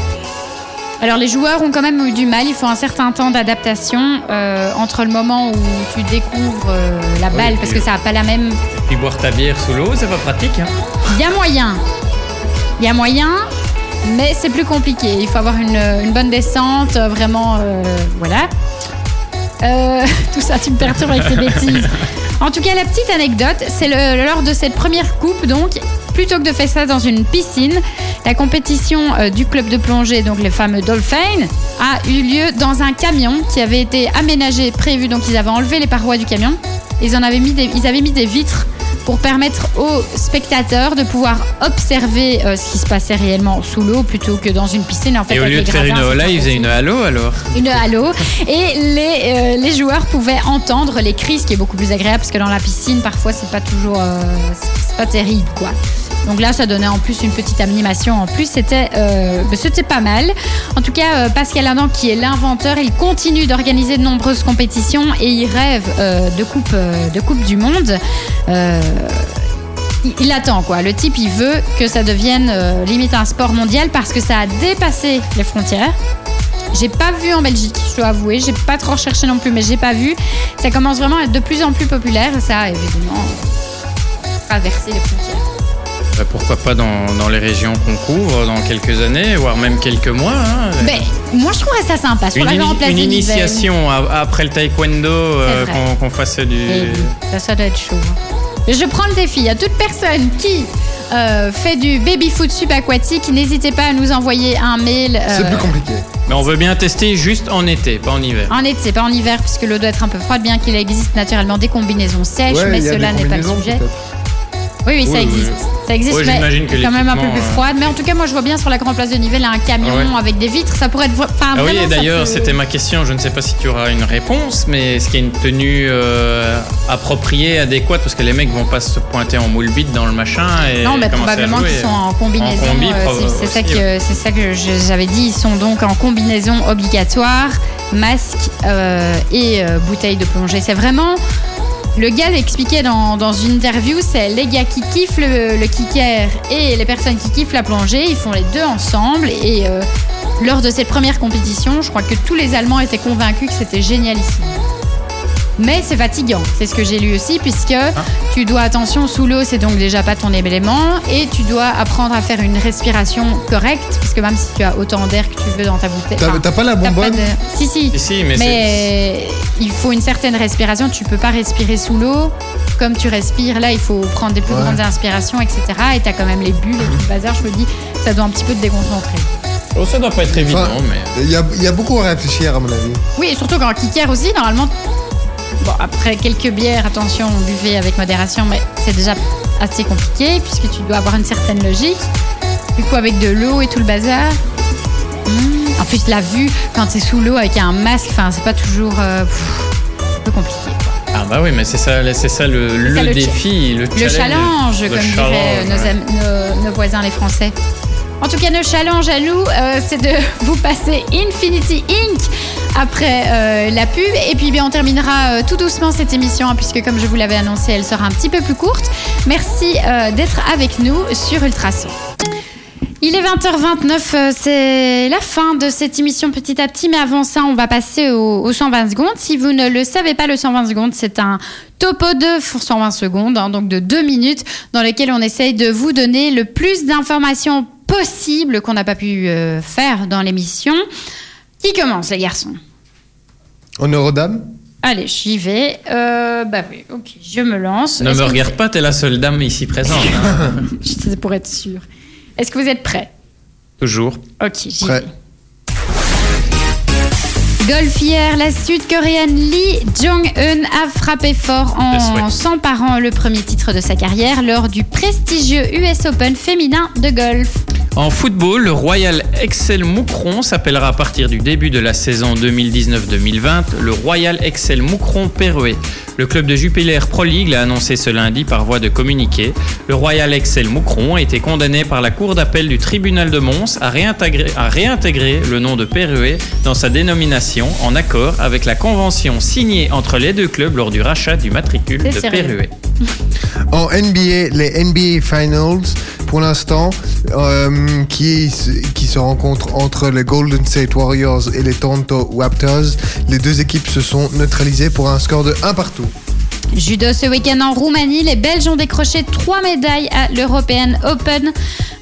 Alors 1.03 1.19
les 1.19 1.29
joueurs 1.29 1.63
ont 1.63 1.71
quand 1.71 1.83
même 1.83 2.05
eu 2.07 2.13
du 2.13 2.25
mal, 2.25 2.47
il 2.47 2.55
faut 2.55 2.67
un 2.67 2.75
certain 2.75 3.13
temps 3.13 3.31
d'adaptation 3.31 4.21
euh, 4.31 4.73
entre 4.77 5.05
le 5.05 5.11
moment 5.11 5.51
où 5.51 5.55
tu 5.95 6.03
découvres 6.05 6.69
euh, 6.71 7.01
la 7.21 7.29
balle, 7.29 7.57
parce 7.57 7.73
que 7.73 7.81
ça 7.81 7.93
n'a 7.93 7.99
pas 7.99 8.13
la 8.13 8.23
même... 8.23 8.49
Et 8.51 8.81
puis 8.87 8.97
boire 8.97 9.17
ta 9.17 9.31
bière 9.31 9.57
sous 9.61 9.75
l'eau, 9.75 9.93
c'est 9.95 10.09
pas 10.09 10.17
pratique. 10.17 10.59
Hein. 10.59 10.67
Il 11.15 11.21
y 11.21 11.25
a 11.25 11.31
moyen, 11.31 11.77
il 12.81 12.87
y 12.87 12.89
a 12.89 12.95
moyen, 12.95 13.29
mais 14.17 14.35
c'est 14.39 14.49
plus 14.49 14.65
compliqué. 14.65 15.09
Il 15.21 15.29
faut 15.29 15.39
avoir 15.39 15.57
une, 15.57 15.77
une 15.77 16.13
bonne 16.13 16.31
descente, 16.31 16.97
euh, 16.97 17.09
vraiment, 17.09 17.59
euh, 17.61 17.83
voilà. 18.19 18.49
Tout 20.33 20.41
ça, 20.41 20.59
tu 20.59 20.71
me 20.71 20.77
perturbes 20.77 21.11
avec 21.11 21.29
tes 21.29 21.37
bêtises. 21.37 21.89
En 22.39 22.51
tout 22.51 22.61
cas, 22.61 22.75
la 22.75 22.85
petite 22.85 23.09
anecdote, 23.09 23.65
c'est 23.67 23.89
lors 23.89 24.43
de 24.43 24.53
cette 24.53 24.75
première 24.75 25.19
coupe, 25.19 25.47
donc, 25.47 25.81
plutôt 26.13 26.37
que 26.37 26.43
de 26.43 26.53
faire 26.53 26.69
ça 26.69 26.85
dans 26.85 26.99
une 26.99 27.25
piscine, 27.25 27.81
la 28.27 28.35
compétition 28.35 29.15
euh, 29.15 29.31
du 29.31 29.47
club 29.47 29.69
de 29.69 29.77
plongée, 29.77 30.23
donc 30.23 30.41
les 30.43 30.51
fameux 30.51 30.83
Dolphins, 30.83 31.47
a 31.81 32.07
eu 32.09 32.23
lieu 32.23 32.53
dans 32.59 32.83
un 32.83 32.93
camion 32.93 33.41
qui 33.55 33.61
avait 33.61 33.81
été 33.81 34.11
aménagé, 34.19 34.73
prévu. 34.73 35.07
Donc, 35.07 35.23
ils 35.29 35.37
avaient 35.37 35.49
enlevé 35.49 35.79
les 35.79 35.87
parois 35.87 36.19
du 36.19 36.27
camion. 36.27 36.53
Ils, 37.01 37.17
en 37.17 37.23
avaient 37.23 37.39
mis 37.39 37.53
des, 37.53 37.71
ils 37.75 37.87
avaient 37.87 38.01
mis 38.01 38.11
des 38.11 38.27
vitres 38.27 38.67
pour 39.05 39.19
permettre 39.21 39.69
aux 39.79 40.03
spectateurs 40.17 40.97
de 40.97 41.05
pouvoir 41.05 41.39
observer 41.65 42.45
euh, 42.45 42.57
ce 42.57 42.73
qui 42.73 42.79
se 42.79 42.87
passait 42.87 43.15
réellement 43.15 43.63
sous 43.63 43.83
l'eau 43.83 44.03
plutôt 44.03 44.37
que 44.39 44.49
dans 44.49 44.67
une 44.67 44.83
piscine. 44.83 45.17
En 45.17 45.23
fait, 45.23 45.37
Et 45.37 45.41
au 45.41 45.45
lieu 45.45 45.63
de 45.63 45.71
faire 45.71 45.85
une 45.85 45.97
hola, 45.97 46.27
ils 46.29 46.41
faisaient 46.41 46.57
une 46.57 46.67
halo 46.67 47.05
alors? 47.05 47.33
une 47.57 47.69
halo 47.69 48.07
et 48.49 48.81
les, 48.81 49.21
euh, 49.25 49.57
les 49.63 49.73
joueurs 49.77 50.05
pouvaient 50.07 50.41
entendre 50.45 51.01
les 51.01 51.13
cris, 51.15 51.39
ce 51.39 51.47
qui 51.47 51.53
est 51.53 51.57
beaucoup 51.57 51.77
plus 51.77 51.93
agréable 51.93 52.19
parce 52.19 52.33
que 52.33 52.39
dans 52.39 52.49
la 52.49 52.59
piscine, 52.59 53.01
parfois, 53.03 53.33
c'est 53.33 53.51
pas 53.53 53.61
toujours. 53.61 54.01
euh, 54.01 54.21
c'est 54.89 54.97
pas 54.97 55.07
terrible, 55.07 55.49
quoi. 55.57 55.71
Donc 56.27 56.41
là, 56.41 56.53
ça 56.53 56.67
donnait 56.67 56.89
en 56.89 56.99
plus 56.99 57.23
une 57.23 57.31
petite 57.31 57.61
animation. 57.61 58.21
En 58.21 58.27
plus, 58.27 58.49
c'était 58.51 58.91
euh, 58.97 59.43
c'était 59.55 59.83
pas 59.83 60.01
mal. 60.01 60.31
En 60.77 60.83
tout 60.83 60.93
cas, 60.93 61.15
euh, 61.17 61.29
Pascal 61.29 61.67
Adam, 61.67 61.89
qui 61.89 62.11
est 62.11 62.17
l'inventeur, 62.17 62.79
il 62.79 62.93
continue 62.93 63.47
d'organiser 63.47 63.97
de 63.97 64.03
nombreuses 64.03 64.43
compétitions 64.43 65.07
et 65.21 65.29
il 65.29 65.47
rêve 65.47 65.85
euh, 65.99 66.29
de 66.31 66.45
coupe 67.21 67.45
du 67.45 67.57
monde. 67.57 67.99
Il- 70.21 70.33
attend 70.33 70.63
quoi. 70.63 70.83
Le 70.83 70.93
type, 70.93 71.17
il 71.19 71.31
veut 71.31 71.55
que 71.79 71.89
ça 71.89 72.03
devienne 72.05 72.53
limite 72.87 73.15
un 73.15 73.25
sport 73.25 73.53
mondial 73.53 73.89
parce 73.89 74.13
que 74.13 74.21
ça 74.21 74.41
a 74.41 74.47
dépassé 74.47 75.21
les 75.37 75.45
frontières. 75.45 75.93
J'ai 76.79 76.89
pas 76.89 77.11
vu 77.23 77.33
en 77.33 77.41
Belgique, 77.43 77.77
je 77.91 77.97
dois 77.97 78.09
avouer. 78.09 78.39
J'ai 78.41 78.53
pas 78.53 78.77
trop 78.77 78.93
recherché 78.93 79.27
non 79.27 79.39
plus, 79.39 79.51
mais 79.51 79.63
j'ai 79.63 79.77
pas 79.77 79.95
vu. 79.95 80.15
Ça 80.61 80.71
commence 80.71 80.99
vraiment 80.99 81.17
à 81.17 81.23
être 81.23 81.33
de 81.33 81.41
plus 81.41 81.63
en 81.63 81.73
plus 81.73 81.87
populaire. 81.87 82.33
Ça 82.41 82.59
a 82.61 82.69
évidemment 82.71 83.25
traversé 84.49 84.93
les 84.93 85.01
frontières. 85.01 85.46
Bah, 86.19 86.25
pourquoi 86.31 86.57
pas 86.57 86.75
dans, 86.75 87.13
dans 87.19 87.29
les 87.29 87.39
régions 87.39 87.73
qu'on 87.85 87.95
couvre 87.97 88.47
dans 88.47 88.61
quelques 88.63 89.01
années, 89.03 89.37
voire 89.37 89.57
même 89.57 89.79
quelques 89.79 90.09
mois. 90.09 90.33
hein. 90.33 90.71
Mais 90.85 91.01
moi, 91.35 91.53
je 91.53 91.61
trouverais 91.61 91.83
ça 91.83 91.97
sympa. 91.97 92.31
Sur 92.31 92.49
une, 92.49 92.59
la 92.59 92.75
place 92.75 92.91
initiation 92.91 93.91
après 93.91 94.45
le 94.45 94.51
taekwondo, 94.51 95.09
euh, 95.09 95.67
qu'on 96.01 96.09
fasse 96.11 96.39
du. 96.41 96.59
Ça, 97.31 97.39
ça 97.39 97.55
doit 97.55 97.67
être 97.67 97.77
chaud. 97.79 97.97
Je 98.69 98.85
prends 98.87 99.07
le 99.09 99.15
défi 99.15 99.49
à 99.49 99.55
toute 99.55 99.73
personne 99.79 100.29
qui 100.39 100.65
euh, 101.13 101.53
fait 101.53 101.77
du 101.77 102.01
baby-foot 102.01 102.51
subaquatique, 102.51 103.29
n'hésitez 103.31 103.71
pas 103.71 103.85
à 103.85 103.93
nous 103.93 104.11
envoyer 104.11 104.57
un 104.59 104.77
mail. 104.79 105.17
euh, 105.17 105.37
C'est 105.37 105.47
plus 105.47 105.57
compliqué. 105.59 105.93
Mais 106.29 106.35
on 106.35 106.43
veut 106.43 106.57
bien 106.57 106.75
tester 106.75 107.17
juste 107.17 107.49
en 107.49 107.65
été, 107.69 107.99
pas 107.99 108.11
en 108.11 108.21
hiver. 108.23 108.49
En 108.51 108.65
été, 108.65 108.91
pas 108.91 109.03
en 109.05 109.09
hiver, 109.09 109.39
puisque 109.41 109.63
l'eau 109.63 109.79
doit 109.79 109.91
être 109.91 110.03
un 110.03 110.09
peu 110.09 110.19
froide, 110.19 110.43
bien 110.43 110.59
qu'il 110.59 110.75
existe 110.75 111.15
naturellement 111.15 111.59
des 111.59 111.69
combinaisons 111.69 112.25
sèches, 112.25 112.57
Ouais, 112.57 112.67
mais 112.71 112.81
cela 112.81 113.13
n'est 113.13 113.25
pas 113.27 113.37
le 113.37 113.43
sujet. 113.45 113.79
Oui, 114.87 114.95
oui, 114.97 115.05
ça 115.07 115.13
Oui, 115.13 115.19
oui. 115.19 115.23
existe. 115.41 115.53
Ça 115.89 115.95
existe, 115.95 116.19
mais 116.27 116.67
que 116.67 116.83
quand 116.83 116.91
même 116.91 117.09
un 117.09 117.15
peu 117.17 117.29
plus 117.29 117.41
euh, 117.41 117.53
froide. 117.53 117.77
Mais 117.79 117.87
en 117.87 117.93
tout 117.93 118.03
cas, 118.03 118.15
moi, 118.15 118.27
je 118.27 118.33
vois 118.33 118.43
bien 118.43 118.57
sur 118.57 118.71
la 118.71 118.79
grande 118.79 118.97
place 118.97 119.11
de 119.11 119.17
Nivelles 119.17 119.45
un 119.45 119.59
camion 119.59 119.93
Ah 119.95 120.13
ouais. 120.15 120.19
avec 120.19 120.39
des 120.39 120.49
vitres. 120.49 120.75
Ça 120.77 120.89
pourrait 120.89 121.07
être. 121.07 121.15
Enfin, 121.21 121.55
Ah 121.57 121.63
oui, 121.65 121.77
et 121.83 121.87
d'ailleurs, 121.87 122.21
peut- 122.21 122.27
c'était 122.27 122.53
ma 122.53 122.67
question. 122.67 123.05
Je 123.05 123.13
ne 123.13 123.19
sais 123.19 123.31
pas 123.31 123.41
si 123.43 123.55
tu 123.57 123.69
auras 123.69 123.91
une 123.91 124.03
réponse, 124.05 124.67
mais 124.69 124.97
est-ce 124.97 125.07
qu'il 125.11 125.21
y 125.21 125.23
a 125.23 125.27
une 125.27 125.33
tenue 125.33 125.87
euh, 125.89 126.59
appropriée, 126.89 127.59
adéquate? 127.61 128.01
Parce 128.03 128.15
que 128.17 128.23
les 128.25 128.33
mecs 128.33 128.51
vont 128.53 128.65
pas 128.65 128.81
se 128.81 128.99
pointer 128.99 129.39
en 129.39 129.49
moule 129.49 129.71
bite 129.71 129.93
dans 129.93 130.07
le 130.07 130.13
machin 130.13 130.49
et 130.75 130.83
Non, 130.83 130.97
mais 130.99 131.09
probablement 131.09 131.59
qu'ils 131.59 131.71
sont 131.81 131.87
en 131.89 132.13
combinaison. 132.15 132.65
En 132.65 132.73
combi, 132.75 132.87
euh, 132.87 133.05
prob- 133.05 133.33
c'est- 133.41 133.47
ça 133.47 133.63
que 133.63 133.99
c'est 134.01 134.15
ça 134.15 134.33
que 134.33 134.55
je- 134.55 134.87
j'avais 134.89 135.07
dit. 135.07 135.27
Ils 135.29 135.33
sont 135.41 135.55
donc 135.57 135.83
en 135.85 135.95
combinaison 135.95 136.67
obligatoire, 136.69 137.49
masque 137.93 138.39
euh, 138.65 139.15
et 139.33 139.63
bouteille 139.89 140.17
de 140.17 140.25
plongée. 140.25 140.61
C'est 140.61 140.75
vraiment. 140.75 141.15
Le 141.99 142.11
gars 142.11 142.29
l'expliquait 142.29 142.83
dans, 142.83 143.17
dans 143.17 143.33
une 143.33 143.53
interview, 143.53 143.97
c'est 144.03 144.29
les 144.29 144.47
gars 144.47 144.65
qui 144.65 144.83
kiffent 144.93 145.17
le, 145.17 145.67
kicker 145.67 146.29
et 146.51 146.77
les 146.77 146.85
personnes 146.85 147.17
qui 147.17 147.31
kiffent 147.31 147.55
la 147.55 147.63
plongée, 147.63 148.05
ils 148.11 148.17
font 148.17 148.33
les 148.33 148.45
deux 148.53 148.65
ensemble. 148.65 149.31
Et 149.31 149.67
euh, 149.67 149.81
lors 150.43 150.61
de 150.61 150.71
cette 150.71 150.89
première 150.89 151.19
compétition, 151.19 151.81
je 151.81 151.89
crois 151.89 152.03
que 152.03 152.15
tous 152.27 152.35
les 152.35 152.55
Allemands 152.55 152.81
étaient 152.81 152.99
convaincus 152.99 153.49
que 153.49 153.55
c'était 153.55 153.81
génialissime. 153.81 154.45
Mais 155.59 155.83
c'est 155.87 155.97
fatigant, 155.97 156.43
c'est 156.59 156.67
ce 156.67 156.75
que 156.75 156.85
j'ai 156.85 156.99
lu 156.99 157.15
aussi, 157.15 157.39
puisque 157.39 157.75
tu 158.35 158.45
dois, 158.45 158.61
attention, 158.61 159.07
sous 159.07 159.27
l'eau, 159.27 159.43
c'est 159.43 159.57
donc 159.59 159.77
déjà 159.79 160.03
pas 160.03 160.15
ton 160.15 160.33
élément, 160.33 160.97
et 161.11 161.27
tu 161.29 161.43
dois 161.43 161.67
apprendre 161.69 162.15
à 162.15 162.21
faire 162.21 162.41
une 162.41 162.59
respiration 162.59 163.25
correcte, 163.49 163.97
puisque 164.01 164.19
même 164.19 164.37
si 164.37 164.49
tu 164.55 164.63
as 164.63 164.77
autant 164.77 165.07
d'air 165.07 165.25
que 165.29 165.35
tu 165.35 165.49
veux 165.57 165.65
dans 165.65 165.79
ta 165.79 165.89
bouteille. 165.89 166.19
T'as 166.19 166.29
enfin, 166.29 166.41
t'as 166.43 166.53
pas 166.53 166.63
la 166.63 166.77
t'as 166.77 166.83
pas 166.83 166.91
bonbonne 166.91 167.13
de- 167.13 167.57
Si, 167.57 167.67
si. 167.67 168.25
Mais, 168.39 169.27
il 169.61 169.71
faut 169.71 169.93
une 169.93 170.03
certaine 170.03 170.37
respiration. 170.37 170.91
Tu 170.91 171.05
peux 171.05 171.17
pas 171.17 171.31
respirer 171.31 171.79
sous 171.79 171.97
l'eau 171.97 172.31
comme 172.79 172.95
tu 172.95 173.09
respires. 173.09 173.59
Là, 173.59 173.73
il 173.73 173.79
faut 173.79 174.01
prendre 174.15 174.35
des 174.35 174.43
plus 174.43 174.53
Ouais. 174.55 174.61
grandes 174.61 174.81
inspirations, 174.81 175.41
etc. 175.41 175.61
Et 175.95 176.01
tu 176.01 176.09
as 176.09 176.13
quand 176.13 176.27
même 176.27 176.43
les 176.43 176.53
bulles 176.53 176.75
et 176.75 176.85
tout 176.85 177.03
le 177.09 177.15
bazar. 177.15 177.35
Je 177.35 177.43
me 177.45 177.51
dis, 177.51 177.67
ça 178.05 178.13
doit 178.13 178.25
un 178.25 178.29
petit 178.31 178.45
peu 178.45 178.53
te 178.55 178.61
déconcentrer. 178.61 179.17
Oh, 179.79 179.85
ça 179.91 179.99
doit 179.99 180.11
pas 180.11 180.23
être 180.25 180.37
évident, 180.37 180.61
Enfin, 180.63 180.85
mais. 180.89 181.23
Il 181.23 181.31
y 181.31 181.37
a, 181.37 181.43
il 181.55 181.63
y 181.63 181.67
a 181.67 181.73
beaucoup 181.73 181.99
à 182.01 182.05
réfléchir, 182.09 182.55
à 182.57 182.61
mon 182.61 182.69
avis. 182.69 182.93
Oui, 183.19 183.29
et 183.33 183.35
surtout 183.35 183.59
quand 183.59 183.73
kicker 183.75 184.09
aussi, 184.11 184.33
normalement. 184.35 184.69
Bon, 185.65 185.73
après 185.79 186.17
quelques 186.17 186.51
bières, 186.51 186.87
attention, 186.87 187.29
buvez 187.47 187.77
avec 187.79 187.97
modération, 187.99 188.45
mais 188.49 188.61
c'est 188.85 188.95
déjà 188.95 189.15
assez 189.61 189.85
compliqué 189.85 190.41
puisque 190.41 190.71
tu 190.71 190.83
dois 190.89 190.99
avoir 190.99 191.15
une 191.17 191.25
certaine 191.25 191.63
logique. 191.63 191.97
Du 192.77 192.83
coup, 192.85 192.97
avec 192.97 193.19
de 193.19 193.29
l'eau 193.29 193.61
et 193.63 193.67
tout 193.67 193.79
le 193.79 193.85
bazar. 193.85 194.31
hmm, 195.27 195.81
En 195.81 195.85
plus, 195.85 196.07
la 196.09 196.21
vue, 196.21 196.51
quand 196.75 196.87
tu 196.87 196.99
es 196.99 197.01
sous 197.01 197.21
l'eau 197.21 197.37
avec 197.37 197.57
un 197.57 197.73
masque, 197.73 198.07
enfin, 198.11 198.31
c'est 198.31 198.45
pas 198.45 198.53
toujours. 198.55 198.95
euh, 198.99 199.25
pff, 199.25 199.43
un 200.19 200.21
peu 200.25 200.31
compliqué. 200.31 200.71
Ah 201.15 201.25
bah 201.29 201.39
oui, 201.43 201.51
mais 201.55 201.65
c'est 201.65 201.79
ça, 201.79 202.03
c'est 202.13 202.29
ça 202.29 202.47
le, 202.47 202.69
C'est 202.69 202.77
le 202.77 202.95
ça, 202.95 203.03
le 203.05 203.15
défi, 203.15 203.75
le 203.75 203.85
Le 203.87 204.09
challenge, 204.09 204.83
le 204.83 204.89
comme 204.91 204.99
challenge, 205.01 205.69
nos, 205.69 205.77
ouais. 205.83 205.89
am- 205.89 206.05
nos- 206.61 206.63
nos 206.65 206.73
voisins 206.75 207.01
les 207.01 207.11
Français. 207.11 207.53
En 208.21 208.29
tout 208.29 208.37
cas, 208.39 208.51
nos 208.51 208.63
challenge 208.63 209.09
à 209.09 209.19
nous, 209.21 209.41
euh, 209.41 209.81
c'est 209.87 210.01
de 210.03 210.11
vous 210.45 210.57
passer 210.57 211.05
Infinity 211.13 211.85
Inc. 211.89 212.21
après 212.77 213.25
euh, 213.29 213.71
la 213.71 213.87
pub. 213.87 214.05
Et 214.31 214.37
puis, 214.37 214.51
bien, 214.51 214.67
on 214.67 214.71
terminera 214.71 215.39
euh, 215.39 215.43
tout 215.47 215.57
doucement 215.57 215.93
cette 215.93 216.13
émission, 216.13 216.49
hein, 216.49 216.55
puisque, 216.55 216.83
comme 216.85 216.99
je 216.99 217.07
vous 217.07 217.17
l'avais 217.17 217.37
annoncé, 217.37 217.73
elle 217.73 217.85
sera 217.85 218.05
un 218.05 218.11
petit 218.11 218.29
peu 218.29 218.41
plus 218.41 218.55
courte. 218.55 218.85
Merci 219.27 219.77
euh, 219.85 220.11
d'être 220.13 220.41
avec 220.53 220.79
nous 220.79 220.97
sur 221.13 221.43
Ultrason. 221.43 221.89
Il 223.03 223.15
est 223.15 223.23
20h29, 223.23 224.17
euh, 224.17 224.33
c'est 224.35 225.09
la 225.09 225.21
fin 225.21 225.55
de 225.55 225.69
cette 225.69 225.99
émission 225.99 226.31
petit 226.31 226.61
à 226.61 226.69
petit, 226.69 226.89
mais 226.89 226.97
avant 226.97 227.25
ça, 227.25 227.45
on 227.45 227.55
va 227.55 227.69
passer 227.69 228.11
au, 228.11 228.43
au 228.43 228.53
120 228.53 228.91
secondes. 228.91 229.13
Si 229.17 229.37
vous 229.37 229.53
ne 229.53 229.69
le 229.69 229.85
savez 229.85 230.15
pas, 230.15 230.27
le 230.27 230.37
120 230.37 230.67
secondes, 230.67 230.95
c'est 230.95 231.19
un 231.19 231.39
topo 231.79 232.07
de 232.15 232.41
120 232.41 232.91
secondes, 232.91 233.39
hein, 233.39 233.51
donc 233.51 233.69
de 233.69 233.79
deux 233.79 234.03
minutes, 234.03 234.45
dans 234.73 234.83
lequel 234.83 235.11
on 235.13 235.21
essaye 235.21 235.55
de 235.55 235.71
vous 235.71 235.93
donner 235.93 236.31
le 236.31 236.45
plus 236.45 236.85
d'informations 236.85 237.67
possible 237.87 238.61
qu'on 238.61 238.75
n'a 238.75 238.85
pas 238.85 238.97
pu 238.97 239.29
faire 239.63 240.09
dans 240.09 240.21
l'émission. 240.21 240.75
Qui 241.63 241.73
commence, 241.73 242.11
les 242.11 242.19
garçons? 242.19 242.55
En 243.79 243.89
Eurodame 243.89 244.43
Allez, 244.83 245.07
j'y 245.09 245.37
vais. 245.39 245.81
Euh, 245.91 246.45
bah 246.45 246.63
oui, 246.71 246.85
ok, 246.93 247.09
je 247.23 247.41
me 247.41 247.57
lance. 247.59 248.01
Ne 248.03 248.13
me 248.15 248.23
regarde 248.23 248.53
pas, 248.53 248.69
t'es 248.69 248.81
la 248.81 248.93
seule 248.93 249.19
dame 249.19 249.43
ici 249.43 249.67
présente. 249.67 249.99
hein. 250.15 250.53
C'est 250.83 251.19
pour 251.19 251.35
être 251.35 251.47
sûr. 251.47 251.81
Est-ce 252.39 252.51
que 252.51 252.59
vous 252.59 252.69
êtes 252.69 252.83
prêts? 252.83 253.11
Toujours. 253.81 254.17
Ok, 254.43 254.55
j'y 254.69 254.87
vais. 254.87 255.05
Golf 257.67 258.01
hier, 258.01 258.37
la 258.37 258.53
sud-coréenne 258.53 259.35
Lee 259.35 259.81
Jong-un 260.01 260.63
a 260.85 260.89
frappé 260.89 261.35
fort 261.35 261.77
en 261.81 262.31
s'emparant 262.31 263.01
le 263.01 263.11
premier 263.11 263.43
titre 263.43 263.73
de 263.73 263.81
sa 263.81 263.97
carrière 263.97 264.43
lors 264.43 264.69
du 264.69 264.85
prestigieux 264.85 265.65
US 265.75 266.07
Open 266.07 266.37
féminin 266.37 266.89
de 267.03 267.11
golf. 267.11 267.53
En 267.97 268.11
football, 268.11 268.65
le 268.65 268.73
Royal 268.73 269.23
Excel 269.41 269.83
Moucron 269.83 270.43
s'appellera 270.43 270.89
à 270.89 270.93
partir 270.93 271.31
du 271.31 271.39
début 271.39 271.71
de 271.71 271.79
la 271.79 271.95
saison 271.95 272.35
2019-2020 272.35 273.65
le 273.81 273.93
Royal 273.93 274.39
Excel 274.43 274.83
Moucron 274.83 275.29
Perruet. 275.29 275.77
Le 276.19 276.27
club 276.27 276.45
de 276.45 276.55
Jupiler 276.57 276.99
Pro 277.09 277.25
League 277.25 277.49
l'a 277.49 277.63
annoncé 277.63 277.97
ce 277.97 278.11
lundi 278.11 278.45
par 278.45 278.67
voie 278.67 278.81
de 278.81 278.91
communiqué. 278.91 279.55
Le 279.89 279.95
Royal 279.95 280.35
Excel 280.35 280.69
Moucron 280.69 281.15
a 281.15 281.23
été 281.23 281.41
condamné 281.41 281.87
par 281.87 282.03
la 282.03 282.11
Cour 282.11 282.35
d'appel 282.35 282.69
du 282.69 282.77
tribunal 282.77 283.31
de 283.31 283.39
Mons 283.39 283.79
à 283.81 283.89
réintégrer, 283.89 284.51
à 284.57 284.69
réintégrer 284.69 285.41
le 285.51 285.59
nom 285.59 285.77
de 285.77 285.87
Perruet 285.87 286.37
dans 286.65 286.75
sa 286.75 286.91
dénomination 286.91 287.69
en 287.83 287.97
accord 287.97 288.35
avec 288.41 288.67
la 288.67 288.75
convention 288.75 289.41
signée 289.41 289.91
entre 289.91 290.19
les 290.19 290.35
deux 290.35 290.49
clubs 290.49 290.77
lors 290.77 290.91
du 290.91 291.01
rachat 291.01 291.39
du 291.39 291.51
matricule 291.51 292.03
de 292.03 292.11
sérieux. 292.11 292.69
En 293.73 293.87
NBA, 293.87 294.55
les 294.55 294.85
NBA 294.85 295.23
Finals, 295.23 295.83
pour 296.37 296.43
l'instant 296.43 296.91
euh, 297.31 298.05
qui, 298.11 298.53
qui 298.95 299.07
se 299.07 299.19
rencontre 299.19 299.75
entre 299.75 300.11
les 300.11 300.23
Golden 300.23 300.67
State 300.67 300.95
Warriors 300.95 301.55
et 301.55 301.63
les 301.63 301.73
Toronto 301.73 302.31
Raptors. 302.37 302.93
Les 303.31 303.39
deux 303.39 303.63
équipes 303.63 303.89
se 303.89 304.03
sont 304.03 304.29
neutralisées 304.35 304.91
pour 304.91 305.09
un 305.09 305.19
score 305.19 305.45
de 305.45 305.55
1 305.63 305.73
partout. 305.73 306.05
Judo 306.75 307.13
ce 307.13 307.27
week-end 307.27 307.61
en 307.61 307.73
Roumanie, 307.73 308.23
les 308.23 308.37
Belges 308.37 308.69
ont 308.69 308.77
décroché 308.77 309.25
trois 309.25 309.61
médailles 309.63 310.09
à 310.11 310.31
l'European 310.33 310.93
Open 311.05 311.53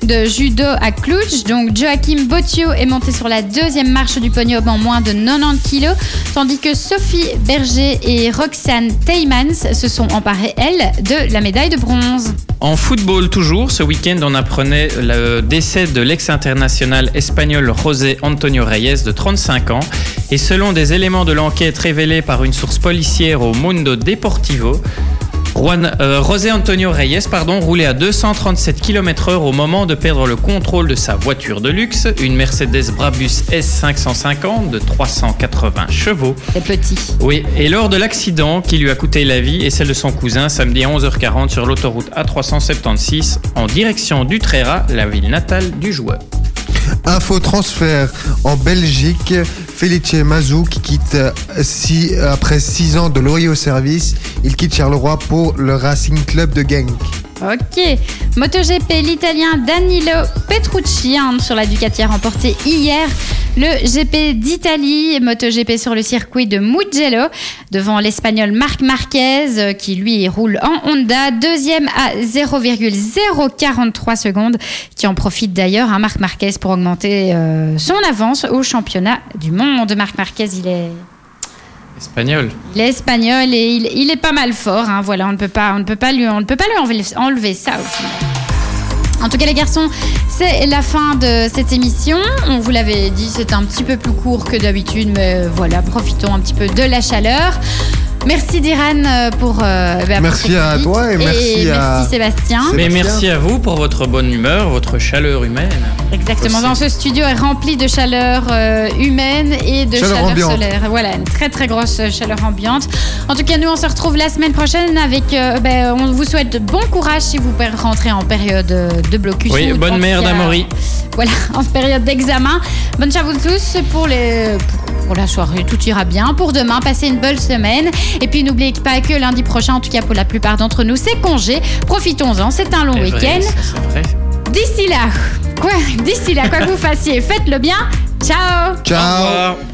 de 0.03 0.25
judo 0.25 0.65
à 0.65 0.93
Cluj. 0.93 1.45
Donc 1.45 1.77
Joachim 1.77 2.27
Botio 2.29 2.73
est 2.73 2.87
monté 2.87 3.13
sur 3.13 3.29
la 3.29 3.43
deuxième 3.43 3.91
marche 3.91 4.19
du 4.19 4.31
podium 4.31 4.67
en 4.69 4.79
moins 4.79 5.01
de 5.01 5.13
90 5.13 5.61
kilos, 5.63 5.97
tandis 6.35 6.59
que 6.59 6.75
Sophie 6.75 7.31
Berger 7.47 7.99
et 8.03 8.31
Roxane 8.31 8.93
Teymans 9.05 9.73
se 9.73 9.89
sont 9.89 10.13
emparées, 10.13 10.55
elles, 10.57 10.93
de 11.03 11.33
la 11.33 11.41
médaille 11.41 11.71
de 11.71 11.79
bronze. 11.79 12.35
En 12.61 12.77
football 12.77 13.29
toujours, 13.29 13.71
ce 13.71 13.83
week-end 13.83 14.17
on 14.23 14.35
apprenait 14.35 14.89
le 14.99 15.41
décès 15.43 15.87
de 15.87 16.01
l'ex-international 16.01 17.11
espagnol 17.15 17.73
José 17.83 18.17
Antonio 18.23 18.65
Reyes 18.65 19.03
de 19.05 19.13
35 19.13 19.71
ans. 19.71 19.81
Et 20.31 20.39
selon 20.39 20.73
des 20.73 20.95
éléments 20.95 21.27
de 21.27 21.33
l'enquête 21.33 21.77
révélés 21.77 22.23
par 22.23 22.43
une 22.43 22.55
source 22.55 22.79
policière 22.79 23.43
au 23.43 23.53
Mundo 23.53 23.97
Deportivo, 23.97 24.64
Juan, 25.55 25.97
euh, 26.01 26.23
José 26.23 26.51
Antonio 26.51 26.91
Reyes 26.91 27.29
pardon, 27.31 27.61
roulait 27.61 27.87
à 27.87 27.95
237 27.95 28.81
km/h 28.81 29.35
au 29.35 29.53
moment 29.53 29.87
de 29.87 29.95
perdre 29.95 30.27
le 30.27 30.37
contrôle 30.37 30.89
de 30.89 30.95
sa 30.95 31.15
voiture 31.15 31.61
de 31.61 31.71
luxe, 31.71 32.09
une 32.21 32.35
Mercedes 32.35 32.91
Brabus 32.97 33.45
S550 33.51 34.71
de 34.71 34.79
380 34.81 35.87
chevaux. 35.91 36.35
C'est 36.53 36.65
petit. 36.65 36.99
Oui, 37.21 37.45
et 37.57 37.69
lors 37.69 37.89
de 37.89 37.97
l'accident 37.97 38.63
qui 38.63 38.79
lui 38.79 38.91
a 38.91 38.97
coûté 38.97 39.25
la 39.25 39.41
vie 39.41 39.65
et 39.65 39.71
celle 39.71 39.89
de 39.89 39.95
son 39.95 40.11
cousin 40.11 40.49
samedi 40.49 40.85
à 40.85 40.89
11h40 40.89 41.49
sur 41.49 41.67
l'autoroute 41.67 42.11
A376 42.11 43.39
en 43.55 43.67
direction 43.67 44.25
d'Utrera, 44.25 44.85
la 44.91 45.07
ville 45.07 45.31
natale 45.31 45.71
du 45.79 45.93
joueur. 45.93 46.19
Info 47.05 47.39
transfert 47.41 48.13
en 48.45 48.57
Belgique. 48.57 49.35
Felice 49.77 50.15
Mazou 50.15 50.65
qui 50.65 50.81
quitte 50.81 51.15
euh, 51.15 51.33
si, 51.63 52.15
après 52.17 52.61
6 52.61 52.97
ans 52.97 53.11
de 53.11 53.21
loyaux 53.21 53.55
service, 53.55 54.15
il 54.45 54.57
quitte 54.57 54.75
Charleroi 54.75 55.19
pour 55.19 55.55
le 55.57 55.75
Racing 55.75 56.25
Club 56.25 56.53
de 56.53 56.63
Genk. 56.63 57.24
Ok. 57.53 57.99
MotoGP, 58.37 59.03
l'Italien 59.03 59.59
Danilo 59.67 60.27
Petrucci 60.49 61.19
hein, 61.19 61.39
sur 61.39 61.55
la 61.55 61.67
Ducati 61.67 62.03
a 62.03 62.07
remporté 62.07 62.57
hier 62.65 63.07
le 63.57 63.85
GP 63.85 64.39
d'Italie, 64.41 65.21
MotoGP 65.21 65.77
sur 65.77 65.95
le 65.95 66.03
circuit 66.03 66.47
de 66.47 66.59
Mugello, 66.59 67.29
devant 67.71 68.01
l'Espagnol 68.01 68.51
Marc 68.51 68.81
Marquez, 68.81 69.59
euh, 69.59 69.73
qui 69.75 69.95
lui 69.95 70.27
roule 70.27 70.59
en 70.63 70.89
Honda, 70.89 71.31
deuxième 71.31 71.89
à 71.89 72.17
0,043 72.21 74.17
secondes, 74.17 74.57
qui 74.97 75.07
en 75.07 75.15
profite 75.15 75.53
d'ailleurs, 75.53 75.91
à 75.91 75.95
hein, 75.95 75.99
Marc 76.01 76.19
Marquez, 76.21 76.53
pour 76.61 76.73
augmenter 76.73 77.35
euh, 77.35 77.79
son 77.79 77.95
avance 78.09 78.45
au 78.45 78.63
championnat 78.63 79.21
du 79.39 79.53
monde. 79.53 79.95
Marc 79.97 80.17
Marquez, 80.19 80.49
il 80.57 80.67
est 80.67 80.91
Espagnol. 81.97 82.51
Il 82.75 82.81
est 82.81 82.89
espagnol 82.89 83.53
et 83.53 83.67
il, 83.95 84.11
est 84.11 84.17
pas 84.17 84.33
mal 84.33 84.53
fort. 84.53 84.89
Hein, 84.89 85.01
voilà, 85.03 85.29
on 85.29 85.33
ne 85.33 85.37
peut 85.37 85.49
pas, 85.49 85.75
on 85.75 85.79
ne 85.79 85.85
peut 85.85 85.97
pas 85.97 86.13
lui, 86.13 86.27
on 86.29 86.41
ne 86.41 86.45
peut 86.45 86.57
pas 86.57 86.65
lui 86.65 87.03
enlever, 87.17 87.55
ça 87.55 87.73
au. 87.73 89.25
En 89.25 89.29
tout 89.29 89.39
cas, 89.39 89.47
les 89.47 89.55
garçons, 89.55 89.89
c'est 90.29 90.67
la 90.67 90.83
fin 90.83 91.15
de 91.15 91.49
cette 91.53 91.73
émission. 91.73 92.19
On 92.49 92.59
vous 92.59 92.71
l'avait 92.71 93.11
dit, 93.11 93.31
c'est 93.33 93.53
un 93.53 93.63
petit 93.65 93.83
peu 93.83 93.97
plus 93.97 94.13
court 94.13 94.45
que 94.45 94.57
d'habitude, 94.57 95.13
mais 95.15 95.47
voilà, 95.55 95.81
profitons 95.83 96.35
un 96.35 96.41
petit 96.41 96.55
peu 96.55 96.67
de 96.67 96.83
la 96.83 97.01
chaleur. 97.01 97.59
Merci 98.27 98.61
Diran 98.63 99.05
euh, 99.05 99.31
pour. 99.39 99.59
euh, 99.63 99.99
bah, 100.07 100.15
pour 100.15 100.21
Merci 100.23 100.57
à 100.57 100.79
toi 100.83 101.13
et 101.13 101.17
merci 101.19 101.69
à- 101.71 102.07
Sébastien. 102.09 102.63
Mais 102.75 102.89
merci 102.89 103.29
à 103.29 103.39
vous 103.39 103.59
pour 103.59 103.77
votre 103.77 104.07
bonne 104.07 104.33
humeur, 104.33 104.71
votre 104.71 104.99
chaleur 104.99 105.45
humaine. 105.45 105.69
Exactement. 106.13 106.63
Dans 106.63 106.75
ce 106.75 106.89
studio 106.89 107.25
est 107.25 107.35
rempli 107.35 107.77
de 107.77 107.87
chaleur 107.87 108.45
euh, 108.51 108.89
humaine 108.99 109.53
et 109.67 109.85
de 109.85 109.97
Chaleur 109.97 110.17
chaleur, 110.17 110.31
ambiante. 110.31 110.51
solaire. 110.53 110.81
Voilà, 110.89 111.15
une 111.17 111.25
très 111.25 111.51
très 111.51 111.67
grosse 111.67 112.01
chaleur 112.11 112.43
ambiante. 112.45 112.89
En 113.29 113.35
tout 113.35 113.45
cas, 113.45 113.59
nous 113.59 113.69
on 113.69 113.77
se 113.77 113.87
retrouve 113.87 114.17
la 114.17 114.29
semaine 114.31 114.53
prochaine 114.53 114.97
avec. 114.97 115.25
euh, 115.35 115.61
ben, 115.61 115.95
on 115.99 116.13
vous 116.13 116.25
souhaite 116.25 116.51
de 116.51 116.59
bon 116.59 116.81
courage 116.91 117.23
si 117.23 117.37
vous 117.39 117.53
rentrez 117.83 118.11
en 118.13 118.23
période 118.23 118.67
de 119.11 119.19
blocus. 119.19 119.53
Oui, 119.53 119.73
ou 119.73 119.77
bonne 119.77 120.01
cas, 120.01 120.23
d'Amaury. 120.23 120.67
Voilà, 121.15 121.31
en 121.55 121.63
période 121.63 122.05
d'examen. 122.05 122.61
Bonne 122.99 123.13
chance 123.13 123.21
à 123.21 123.25
vous 123.25 123.33
tous 123.39 123.77
pour 123.93 124.07
les. 124.07 124.57
Pour 125.07 125.17
la 125.17 125.27
soirée, 125.27 125.65
tout 125.69 125.79
ira 125.85 126.05
bien. 126.07 126.33
Pour 126.33 126.55
demain, 126.55 126.81
passez 126.81 127.09
une 127.09 127.19
bonne 127.21 127.37
semaine. 127.39 127.91
Et 128.21 128.29
puis 128.29 128.43
n'oubliez 128.43 128.73
pas 128.73 129.01
que 129.01 129.15
lundi 129.15 129.43
prochain, 129.43 129.75
en 129.75 129.81
tout 129.81 129.91
cas 129.91 130.03
pour 130.03 130.15
la 130.15 130.25
plupart 130.25 130.57
d'entre 130.57 130.85
nous, 130.85 130.97
c'est 130.97 131.21
congé. 131.21 131.61
Profitons-en, 131.87 132.51
c'est 132.51 132.73
un 132.75 132.85
long 132.85 132.95
week-end. 133.01 133.41
D'ici 134.53 134.89
là, 134.89 135.09
quoi, 135.61 135.73
d'ici 136.05 136.35
là, 136.35 136.49
quoi 136.49 136.59
que 136.61 136.71
vous 136.71 136.77
fassiez, 136.77 137.21
faites-le 137.21 137.59
bien. 137.59 137.77
Ciao 138.23 138.77
Ciao. 138.85 139.74